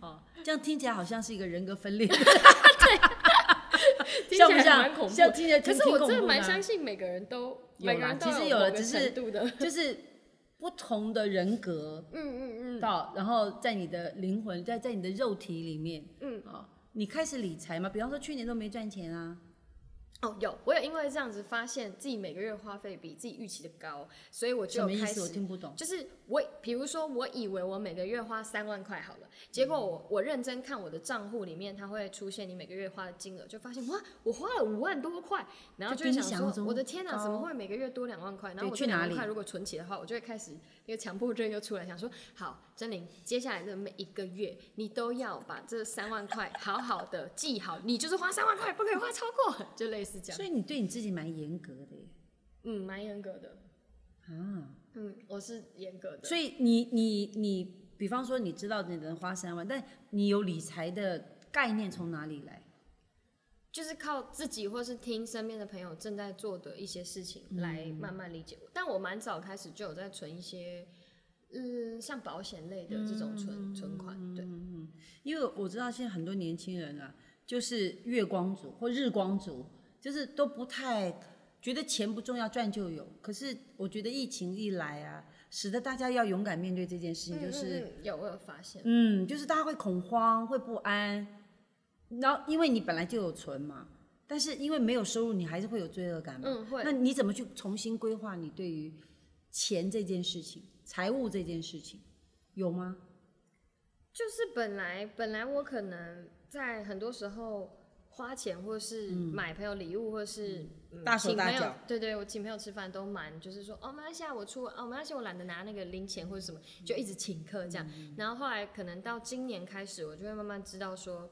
[0.00, 2.06] 哦，这样听起来好像是一个人格分裂，
[4.26, 5.14] 听起来像不像蛮恐怖的。
[5.14, 9.10] 像听起来可是我真的蛮相信每个人都，每个人都其实有了只是
[9.58, 9.98] 就是
[10.60, 17.88] 不同的人格嗯嗯嗯，到，然后在你的灵魂，在在你的肉体里面，嗯哦，你开始理财嘛？
[17.88, 19.36] 比方说去年都没赚钱啊，
[20.22, 25.74] 哦，有，我有因为这样子发现自己每个月花费比自己预期的高，所以我就开始听不懂。
[25.74, 35.46] 就是我，比如说，我以为我每个月花三万块好了，结果我我认真看我的账户里面，它会出现你每个月花的金额，就发现哇，我花了五万多块，
[35.78, 38.52] 然后就会想说，想我的天哪，高怎么会每个月多两万块？
[38.52, 40.50] 然后我去哪里这两万块如果存起的话，我就会开始
[40.86, 50.44] 那个强迫症又出来，想说，好，真玲，接下来的每一个月你都要把这三万块好好的记好，你就是花三万块，不可以花超过，就类似这样所。
[50.44, 52.08] 以你对你自己蛮严格的耶。
[52.64, 53.58] 嗯，蛮严格的。
[54.26, 56.24] 啊，嗯，我是严格的。
[56.24, 62.62] 所以你你你，比方说你知道你能花三万，但你有理财的概念从哪里来？
[63.72, 68.68] 就是靠自己或是听身边的朋友正在做的一些事情嗯来慢慢理解我。
[68.72, 70.86] 但我蛮早开始就有在存一些，
[71.52, 74.44] 嗯，像保险类的这种嗯存、存款，对，
[75.22, 77.14] 因为我知道现在很多年轻人啊，
[77.46, 79.64] 就是月光族或日光族，
[80.00, 81.20] 就是都不太
[81.60, 83.06] 觉得钱不重要，赚就有。
[83.20, 91.26] 可是我觉得疫情一来啊，使得大家要勇敢面对这件事情，就是嗯嗯嗯有我有发现，嗯，就是大家会恐慌，会不安，
[92.20, 93.88] 然后因为你本来就有存嘛，
[94.26, 96.48] 但是因为没有收入，你还是会有罪恶感嘛。
[96.48, 98.92] 嗯会那你怎么去重新规划你对于
[99.50, 102.00] 钱这件事情、财务这件事情，
[102.54, 102.96] 有吗？
[104.12, 107.76] 就是本来本来我可能在很多时候。
[108.12, 117.90] 花钱或是买朋友礼物，或是、嗯、大手请朋友大脚，对对，我请朋友吃饭都蛮，就是说哦，没关系啊，我出，哦，没关系，我懒得拿那个零钱或者什么，就一直请客这样。
[118.18, 121.30] 然后后来可能到今年开始，我就会慢慢知道说，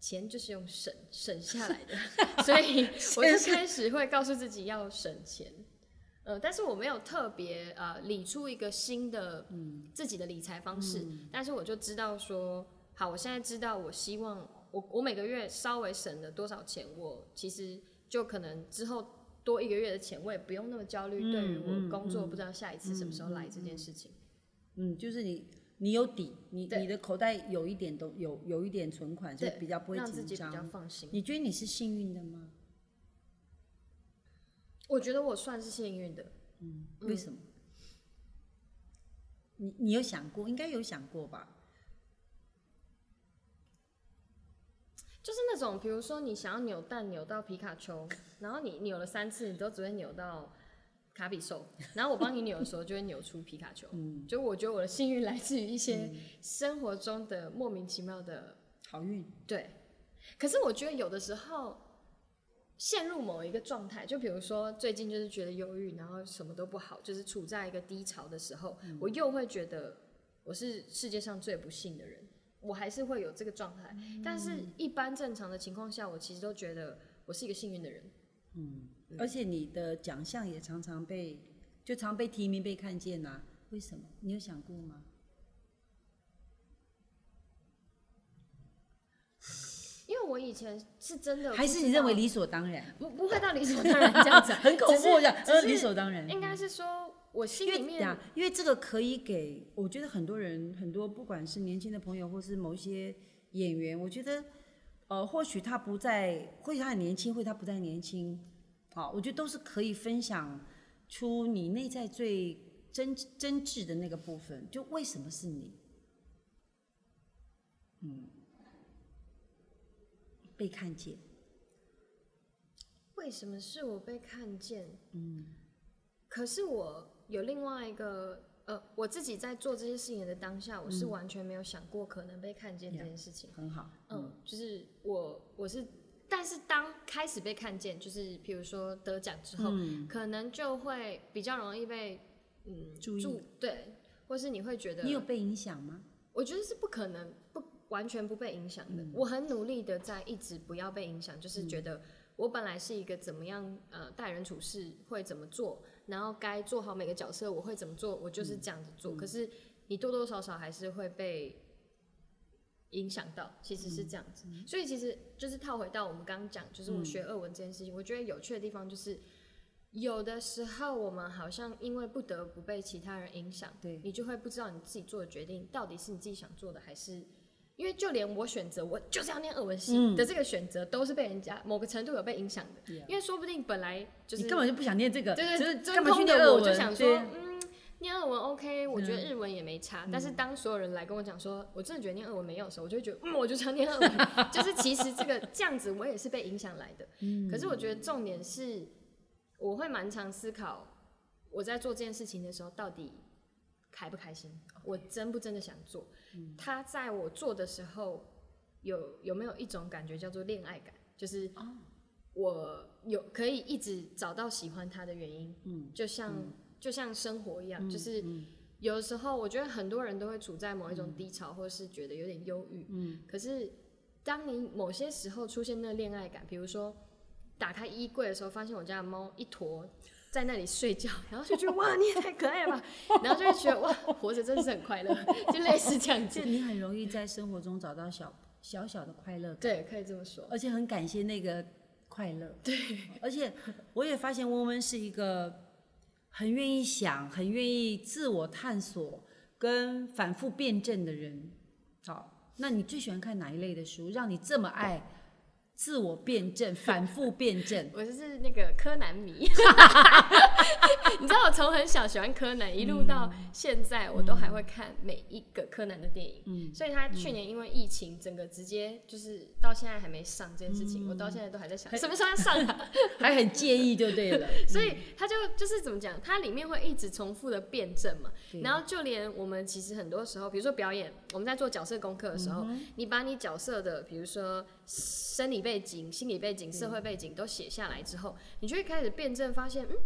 [0.00, 1.96] 钱就是用省省下来的，
[2.44, 2.86] 所以
[3.16, 5.52] 我就开始会告诉自己要省钱。
[6.24, 9.46] 呃，但是我没有特别呃理出一个新的
[9.94, 19.06] 自己的理财方式，但是我就知道说，好，我现在知道，我希望我我每个月稍微省了多少钱，我其实就可能之后
[19.44, 24.10] 多一个月的钱，我也不用那么焦虑，对于我工作不知道下一次什么时候来这件事情。
[24.74, 25.46] 嗯，就是你
[25.78, 30.68] 你有底，你你的口袋有一点都有有一点存款，就对比较不会让自己紧比较张。
[30.70, 31.08] 放心。
[31.12, 32.50] 你觉得你是幸运的吗？
[34.88, 36.24] 我觉得我算是幸运的，
[36.60, 37.38] 嗯，为什么？
[39.56, 40.48] 你你有想过？
[40.48, 41.48] 应该有想过吧？
[45.22, 48.08] 就是那种比如说你想要扭蛋扭到皮卡丘，
[48.38, 50.52] 然后你扭了三次，你都只会扭到
[51.16, 53.88] 卡比兽，然后我帮你扭的时候就会扭出皮卡丘。
[53.92, 56.10] 嗯，就我觉得我的幸运来自于一些
[56.42, 58.58] 生活中的莫名其妙的
[58.88, 59.24] 好运。
[59.46, 59.70] 对，
[60.38, 61.78] 可是我觉得有的时候
[62.76, 69.96] 陷入某一个状态，就比如说最近就是觉得忧郁，然后什么都不好，就是处在一个低潮的时候，我又会觉得
[70.44, 72.28] 我是世界上最不幸的人，
[72.60, 73.96] 我还是会有这个状态。
[74.22, 78.02] 但是，一般正常的情况下，我其实都觉得我是一个幸运的人。
[79.18, 81.38] 而且你的奖项也常常被
[81.84, 84.04] 就常被提名被看见呐、为什么？
[84.20, 85.02] 你有想过吗？
[90.06, 92.94] 因为我以前是真的还是你认为理所当然？
[92.98, 96.28] 不不会到理所当然这样子啊、 很恐怖的，呃，理所当然。
[96.30, 103.14] 应该是说我心里面呀，因为这个可以给，我觉得很多人很多，不管是年轻的朋友，或是某一些
[103.52, 104.44] 演员，我觉得，
[105.08, 108.40] 呃，或许他不在，或许他很年轻，或许他不再年轻，
[108.96, 110.58] 好，我觉得都是可以分享
[111.06, 112.58] 出你内在最
[112.90, 115.70] 真真挚的那个部分，就为什么是你，
[118.00, 118.26] 嗯，
[120.56, 121.18] 被看见，
[123.16, 124.98] 为什么是我被看见？
[125.12, 125.44] 嗯，
[126.26, 133.52] 可是我有另外一个，呃，我自己在做这些事情的当下，我是完全没有想过可能被看见这件事情。
[133.52, 135.86] 很好，嗯，就是我我是，
[136.28, 139.72] 但是当开始被看见，就是比如说得奖之后，
[140.08, 142.20] 可能就会比较容易被
[142.64, 143.94] 嗯注对，
[144.26, 146.02] 或是你会觉得你有被影响吗？
[146.32, 149.04] 我觉得是不可能不完全不被影响的。
[149.14, 152.02] 我很努力的在一直不要被影响，就是觉得
[152.36, 159.14] 我本来是一个怎么样呃待人处事会怎么做，然后该做好每个角色我会怎么做，我就是这样子做。
[159.16, 159.48] 可是
[159.86, 161.62] 你多多少少还是会被
[162.90, 164.46] 影响到，其实是这样子。
[164.66, 169.20] 所以其实就是套回到我们刚刚讲，就是我学俄文这件事情，我觉得有趣的地方就是。
[169.92, 177.12] 有的时候，我们好像因为不得不被其他人影响，对你就会不知道你自己做的决定到底是你自己想做的，还是
[177.76, 182.92] 因为就连我选择我就是要念俄文系的这个选择，都是被人家某个程度有被影响的。
[183.08, 186.64] 因为说不定本来就是你根本就不想念这个，对对，就是真干嘛去念俄文？
[186.64, 187.45] 就想说，嗯，
[187.98, 190.06] 念日文 OK，我觉得日文也没差。
[190.12, 194.12] 但是当所有人来跟我讲说，我真的觉得念日文没有的时候， 我就会觉得，嗯，我就想念日文。
[194.52, 197.08] 就是其实这个这样子，我也是被影响来的。
[197.50, 198.86] 可是我觉得重点是，
[199.58, 200.86] 我会蛮常思考，
[201.50, 203.12] 我在做这件事情的时候，到底
[203.90, 204.60] 开不开心？
[204.84, 206.06] 我真不真的想做？
[206.58, 208.24] 他在我做的时候，
[208.82, 210.92] 有有没有一种感觉叫做恋爱感？
[211.16, 211.50] 就是
[212.34, 216.34] 我有可以一直找到喜欢他的原因，嗯，就像、
[216.78, 218.24] 就像生活一样，就是
[218.80, 223.72] 有的时候我觉得很多人都会处在某一种低潮，或是觉得有点忧郁，嗯，可是
[224.22, 226.94] 当你某些时候出现那个恋爱感，比如说
[227.58, 229.88] 打开衣柜的时候，发现我家的猫一坨。
[230.28, 232.84] 在那里睡觉，然后就觉得 哇，你也太可爱了吧，
[233.24, 235.14] 然后就会觉得哇，活着真的是很快乐，
[235.50, 236.44] 就类似这样子就。
[236.44, 240.44] 你很容易在生活中找到小小小的快乐感，对，可以这么说。
[240.50, 241.64] 而且很感谢那个
[242.08, 242.54] 快乐。
[242.62, 242.76] 对，
[243.22, 243.50] 而且
[243.94, 245.65] 我也发现温温是一个
[246.38, 249.24] 很愿意想、很愿意自我探索
[249.56, 251.50] 跟反复辩证的人。
[252.04, 255.00] 好，那你最喜欢看哪一类的书，让你这么爱
[255.76, 257.90] 自我辩证、反复辩证？
[257.92, 259.32] 我就是那个柯南迷，
[261.20, 266.42] 你知道我从很小喜欢柯南，一路到现在，我都还会看每一个柯南的电影。
[266.46, 272.88] 嗯，所以他去年因为疫情，整个直接就是到现在还没上这件事情，我到现在都还在想什么时候要上啊。
[273.20, 274.48] 还很介意就对了。
[274.66, 278.30] 所以他就就是怎么讲，它里面会一直重复的辩证嘛。
[278.62, 282.66] 然后就连我们其实很多时候，比如说表演，我们在做角色功课的时候，
[282.96, 289.96] 你把你角色的，比如说生理背景、心理背景、社会背景都写下来之后，你就会开始辩证，发现嗯。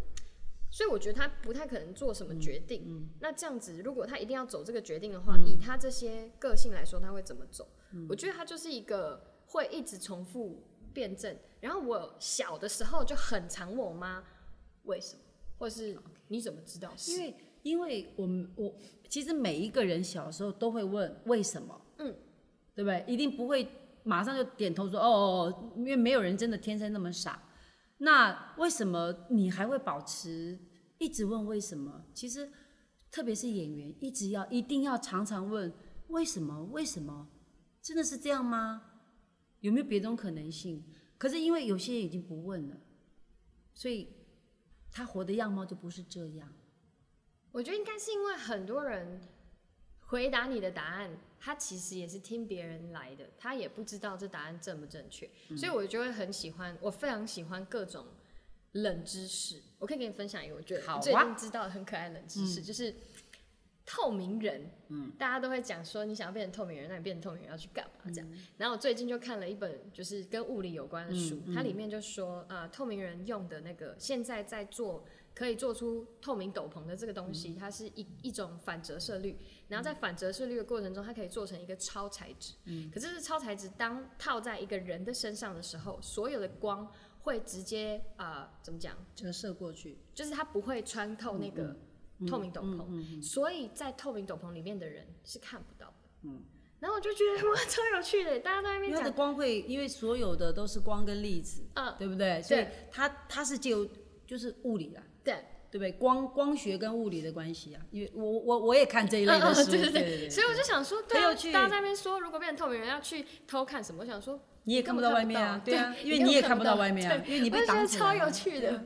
[0.73, 3.11] 所以我觉得他不太可能做什么决定。
[3.19, 7.67] 那这样子，如果他一定要走这个决定的话，以他这些个性来说，他会怎么走？
[8.09, 10.63] 我觉得他就是一个会一直重复
[10.95, 11.37] 辩证。
[11.59, 14.23] 然后我小的时候就很常问我妈
[14.85, 15.23] 为什么，
[15.59, 17.11] 或是你怎么知道是？
[17.11, 18.73] 因为因为我们我
[19.09, 22.15] 其实每一个人小时候都会问为什么，嗯，
[22.77, 23.05] 对不对？
[23.09, 23.69] 一定不会
[24.05, 27.43] 马上就点头说哦哦哦，因为没有人真的天生那么傻。
[27.99, 30.59] 那为什么你还会保持
[30.99, 32.07] 一直问为什么？
[32.15, 32.51] 其实，
[33.11, 35.73] 特别是演员，一直要一定要常常问
[36.09, 36.65] 为什么？
[36.73, 37.29] 为什么？
[37.83, 38.83] 真的是这样吗？
[39.61, 40.83] 有没有别种可能性？
[41.19, 42.77] 可是因为有些人已经不问了，
[43.75, 44.09] 所以
[44.91, 46.51] 他活的样貌就不是这样。
[47.53, 49.21] 我觉得应该是因为很多人
[50.01, 51.11] 回答你的答案，
[51.43, 55.27] 他其实也是听别人来的，他也不知道这答案正不正确，
[55.57, 58.07] 所以我就会很喜欢，我非常喜欢各种
[58.73, 59.63] 冷知识。
[59.79, 62.95] 我可以给你分享一个，我觉得最近知道的很可爱的冷知识，就是
[63.87, 64.71] 透明人。
[64.89, 68.11] 嗯，大家都会讲说，你想要变成透明人，那你变成透明人要去干嘛？
[68.13, 68.29] 这样。
[68.59, 75.05] 然后我最近就看了一本就是跟物理有关的书，它里面就说，呃，透明人用的那个现在在做。
[75.35, 82.55] 可以做出透明斗篷的这个东西，它是一一种反折射率，然后在反折射率的过程中，它可以做成一个超材质。
[82.67, 86.91] 嗯，可是这超材质当套在一个人的身上的时候，所有的光
[87.23, 91.77] 会直接呃怎么讲，折射过去，就是它不会穿透那个
[92.29, 96.09] 透明斗篷，所以在透明斗篷里面的人是看不到的。
[96.23, 96.43] 嗯，
[96.81, 102.43] 然后我就觉得哇，超有趣的，大家在那边因为它的，光会，因为所有的都是光跟粒子，嗯，对不对？
[102.43, 103.89] 所以它它是借由
[104.31, 105.35] 就是物理啦，对。
[105.73, 105.93] 对不对？
[105.93, 111.33] 光光学跟物理的关系啊，因为我我我也看这一类的书，嗯嗯对对对对，所以我就想说，大家
[111.69, 118.85] 在那边说，如果变成透明人要去偷看什么，我想说，你也看不到外面啊，对对啊，因为你也看不到到外面啊，因为你被挡起来了超有趣的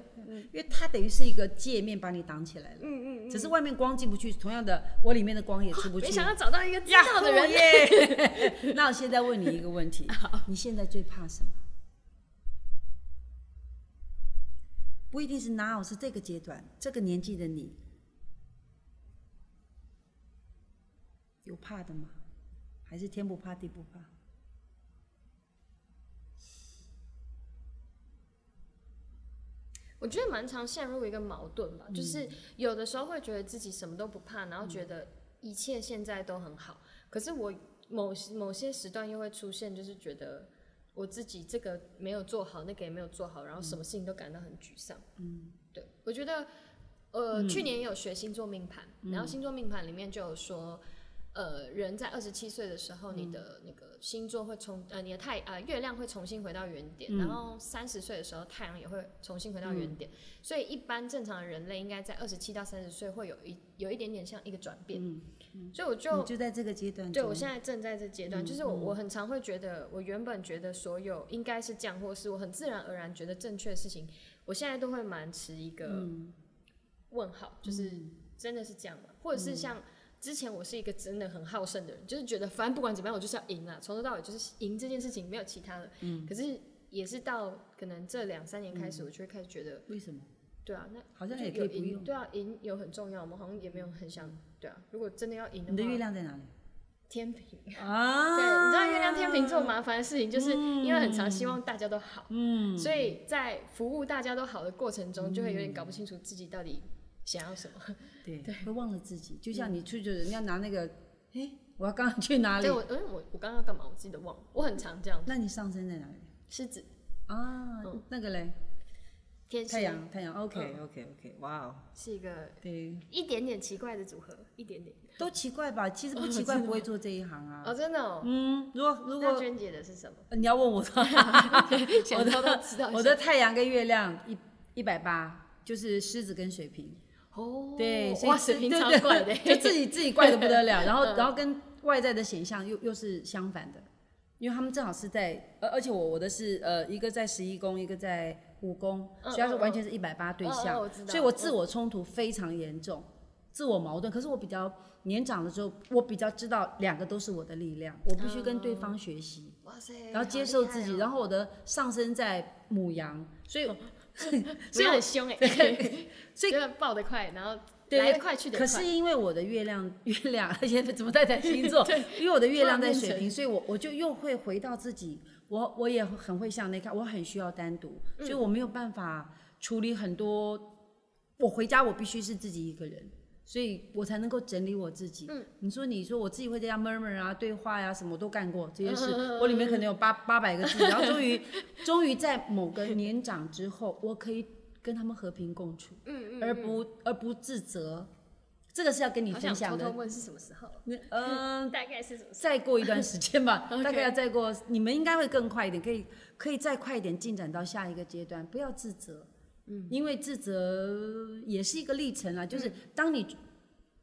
[0.52, 6.04] 因为它等于是一个界面把你挡起来了，嗯嗯只是外面光进不去，同样的，我里面的光也出不去。
[6.08, 8.58] 没想到找到一个知道的人，耶！
[8.76, 10.06] 那我现在问你一个问题，
[10.48, 11.48] 你现在最怕什么？
[15.14, 17.72] 不一定是 now，是这个阶段、这个年纪的你，
[21.44, 22.08] 有怕的吗？
[22.82, 24.00] 还是天不怕地不怕？
[30.00, 35.06] 我觉得蛮常陷入一个矛盾吧，嗯就是有的时候会觉得自己什么都不怕，然后觉得
[35.42, 37.54] 一切现在都很好，可是我
[37.88, 40.48] 某某些时段又会出现，就是觉得
[40.94, 45.00] 我自己这个没有做好，那个也没有做好，然后什么事情都感到很沮丧。
[45.18, 46.46] 嗯，对，我觉得
[47.10, 50.80] 呃，去年也有学星座命盘，然后星座命盘里面就有说。
[51.36, 60.08] 呃，人在二十七岁的时候，你的那个星座会重，呃，你的太呃月亮会重新回到原点，然后三十岁的时候，太阳也会重新回到原点。
[60.42, 65.02] 所以一般正常的人类应该在二十七到三十岁会有一有一点点像一个转变。
[65.72, 67.10] 所以我就就在这个阶段。
[67.12, 74.08] 对我现在正在这阶段，就是我我很常会觉得，我原本觉得所有应该是这样，或是我很自然而然觉得正确的事情，
[74.44, 76.08] 我现在都会蛮持一个
[77.10, 77.90] 问号，就是
[78.36, 79.10] 真的是这样吗？
[79.22, 79.82] 或者是像
[80.20, 85.90] 之前我是一个真的很好胜的人，就是觉得反正不管怎么样，我就是要赢啊，从头到尾就是赢这件事情，没有其他的。
[86.00, 86.26] 嗯。
[86.26, 86.58] 可是
[86.90, 90.20] 也是到可能这两三年开始，我就会开始觉得，为什么？
[90.64, 92.02] 对啊，那好像也可以不用。
[92.02, 93.36] 对啊，赢有很重要吗？
[93.38, 94.76] 好像也没有很想，对啊。
[94.90, 96.42] 如果真的要赢的话你的话，月亮在哪里？
[97.08, 97.58] 天平。
[97.76, 106.82] 啊， 对，你知道月亮天平座麻烦的事情，就是因为很常希望大家都好，嗯，所以在服务大家都好的过程中，就会有点搞不清楚自己到底
[107.24, 107.94] 想要什么。
[108.24, 109.38] 对，会忘了自己。
[109.42, 110.90] 就像你出去，人家拿那个，
[111.34, 112.72] 哎，我要刚刚去哪里对？
[112.72, 113.84] 我，嗯，我我刚刚要干嘛？
[113.86, 114.42] 我自己都忘了。
[114.54, 115.22] 我很常这样。
[115.26, 116.14] 那你上升在哪里？
[116.48, 116.82] 狮子、
[117.26, 118.50] 啊，那个嘞，
[119.48, 124.94] 天太阳，太阳，OK，OK，OK，哇哦，是一个对，一点点奇怪的组合，一点点。
[125.16, 125.88] 都奇怪吧？
[125.90, 127.62] 其实不 奇怪，不会做这一行啊。
[127.64, 128.22] 哦，真的哦。
[128.24, 130.16] 嗯，如果如果娟姐的是什么？
[130.30, 130.90] 呃你要问我的，
[132.04, 134.36] 想偷偷知道一下我的太阳跟月亮一
[134.74, 136.92] 一百八，就是狮子跟水瓶。
[137.34, 143.82] 哦，对，所以哇，水平对对超怪的，就自己自己怪的不得了， 然后嗯然后跟外在的显象又又是相反的，
[144.38, 153.04] 因为他们正好是在，而而且我我的是呃一个在十一宫，一个在五宫，嗯所以他是嗯完全是一百八对嗯象所以我自我冲突非常严重，
[153.52, 154.10] 自我矛盾。
[154.12, 159.52] 可是我比较年长的时候，我比较知道两个都是我的力量，我必须跟对方学习。
[159.64, 163.66] 哇塞，然后接受自己，然后后我的上升在母羊，所以
[164.14, 164.30] 所
[164.72, 165.36] 所以很凶哎，
[166.34, 168.66] 所以就是爆得快，然后对来得快去得快。
[168.66, 171.86] 可是因为我的月亮， 月亮， 而且怎么在谈星座？
[172.18, 180.72] 因为我的月亮在水瓶，突然变成所以我我就又会回到自己，我我也很会向内看，我很需要单独，嗯所以我没有办法处理很多。
[181.38, 183.10] 我回家我必须是自己一个人，
[183.44, 185.26] 所以我才能够整理我自己。
[185.28, 191.40] 嗯你说你说我自己会在家 murmur 啊、对话呀、什么我都干过这些事，我里面可能有八八百个字，然后终于
[191.84, 194.46] 终于在某个年长之后，我可以
[194.80, 195.94] 跟他们和平共处。
[196.06, 198.06] 嗯嗯，而不而不自责，
[198.74, 199.84] 这个是要跟你分享的。
[199.84, 200.68] 偷偷问是什么时候？
[201.10, 202.50] 嗯、 大概是什么时候？
[202.50, 206.04] 再过一段时间吧 大概要再过，你们应该会更快一点，可以
[206.36, 209.28] 可以再快一点进展到下一个阶段，不要自责，
[209.66, 213.24] 嗯，因为自责也是一个历程啊，就是当你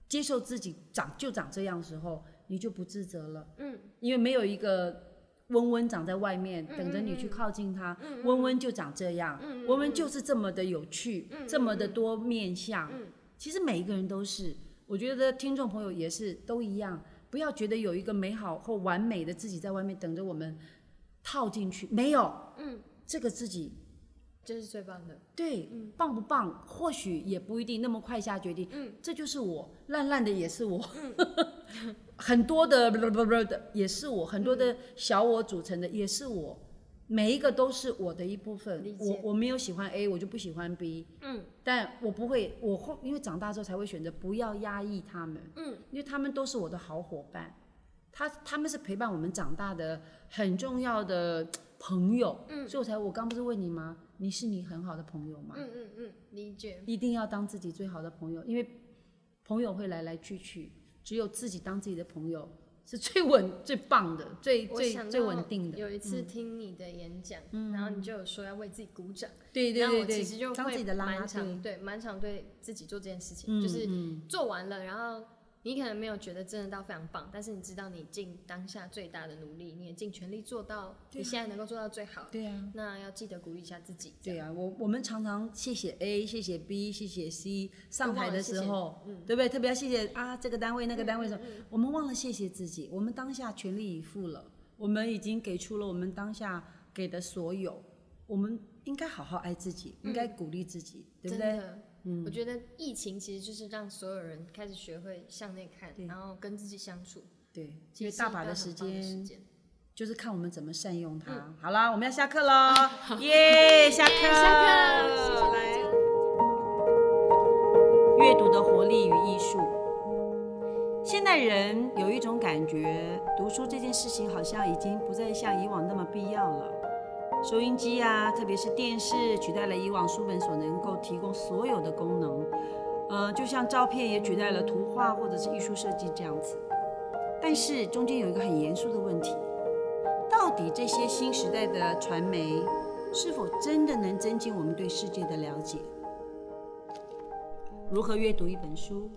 [0.07, 5.03] 接受自己长就长这样的时候，你就不自责了，嗯，因为没有一个
[5.47, 12.89] 温温长在外面嗯等着你去靠近它，温温就长这样，温温就是这么的有趣，这么的多面相，
[13.41, 20.55] 其实每一个人都是，我觉得听众朋友也是都一样，不要觉得有一个美好或完美的自己在外面等着我们
[21.23, 23.73] 套进去，没有，嗯，这个自己
[24.45, 25.17] 这是最棒的。
[25.35, 26.63] 对，嗯棒不棒？
[26.67, 28.67] 或许也不一定那么快下决定。
[28.69, 30.77] 嗯，这就是我，烂烂的也是我，
[32.17, 36.59] 很多的不不不的也是我，很多的小我组成的也是我，
[37.11, 41.05] 每一个都是我的一部分我我没有喜欢 A，我就不喜欢 B。
[41.19, 45.41] 嗯，但我不会，我会因为长大之后才会选择不要压抑他们。
[45.57, 47.53] 嗯，因为他们都是我的好伙伴，
[48.13, 51.45] 他他们是陪伴我们长大的很重要的
[51.77, 52.45] 朋友。
[52.47, 53.97] 嗯，所以我才我刚不是问你吗？
[54.15, 55.55] 你是你很好的朋友吗？
[55.57, 56.81] 嗯嗯嗯，理解。
[56.85, 58.65] 一定要当自己最好的朋友，因为
[59.43, 60.71] 朋友会来来去去，
[61.03, 62.49] 只有自己当自己的朋友
[62.91, 65.77] 是最稳、最棒的、最最最稳定的。
[65.77, 67.39] 嗯有一次听你的演讲，
[67.71, 71.61] 然后你就有说要为自己鼓掌，对对然后对对，我其实就会的啦啦队蛮常。
[71.61, 75.25] 对蛮常对自己做这件事情，嗯就是嗯做完了，然后
[75.63, 84.13] 你可能没有觉得真的到非常棒，但是你知道你尽当下最大的努力，你也尽全力做到你现在能够做到最好，对啊，那要记得鼓励一下自己。
[84.23, 89.21] 对啊，我我们常常谢谢 A，谢谢 B，谢谢 C，上台的时候，嗯。
[89.27, 89.47] 对不对？
[89.47, 97.81] 特别要谢谢啊这个单位那个单位的时候，我们忘了谢谢自己，我们当下全力以赴了，我们已经给出了我们当下给的所有，
[98.25, 101.61] 我们应该好好爱自己，应该鼓励自己，对不对？
[102.25, 107.23] 我觉得疫情其实就是让所有人开始学会向内看，然后跟自己相处。
[107.53, 109.39] 对，因其实为大把的时间间。
[109.93, 111.31] 就是看我们怎么善用它。
[111.33, 112.73] 嗯好啦，我们要下课喽，
[113.19, 115.59] 耶，下课， 下课谢谢大来。
[118.25, 119.59] 阅读的活力与艺术。
[121.03, 126.71] 现代人有一种感觉，读书这件事情好像已经不再像以往那么必要了。
[127.43, 132.45] 收音机啊，特别是电视，取代了以往书本所能够提供所有的功能。
[133.09, 136.55] 呃，就像照片也取代了图画或者是艺术设计这样子。
[137.41, 139.35] 但是中间有一个很严肃的问题：
[140.29, 142.61] 到底这些新时代的传媒
[143.11, 145.79] 是否真的能增进我们对世界的了解？
[147.89, 149.09] 如何阅读一本书？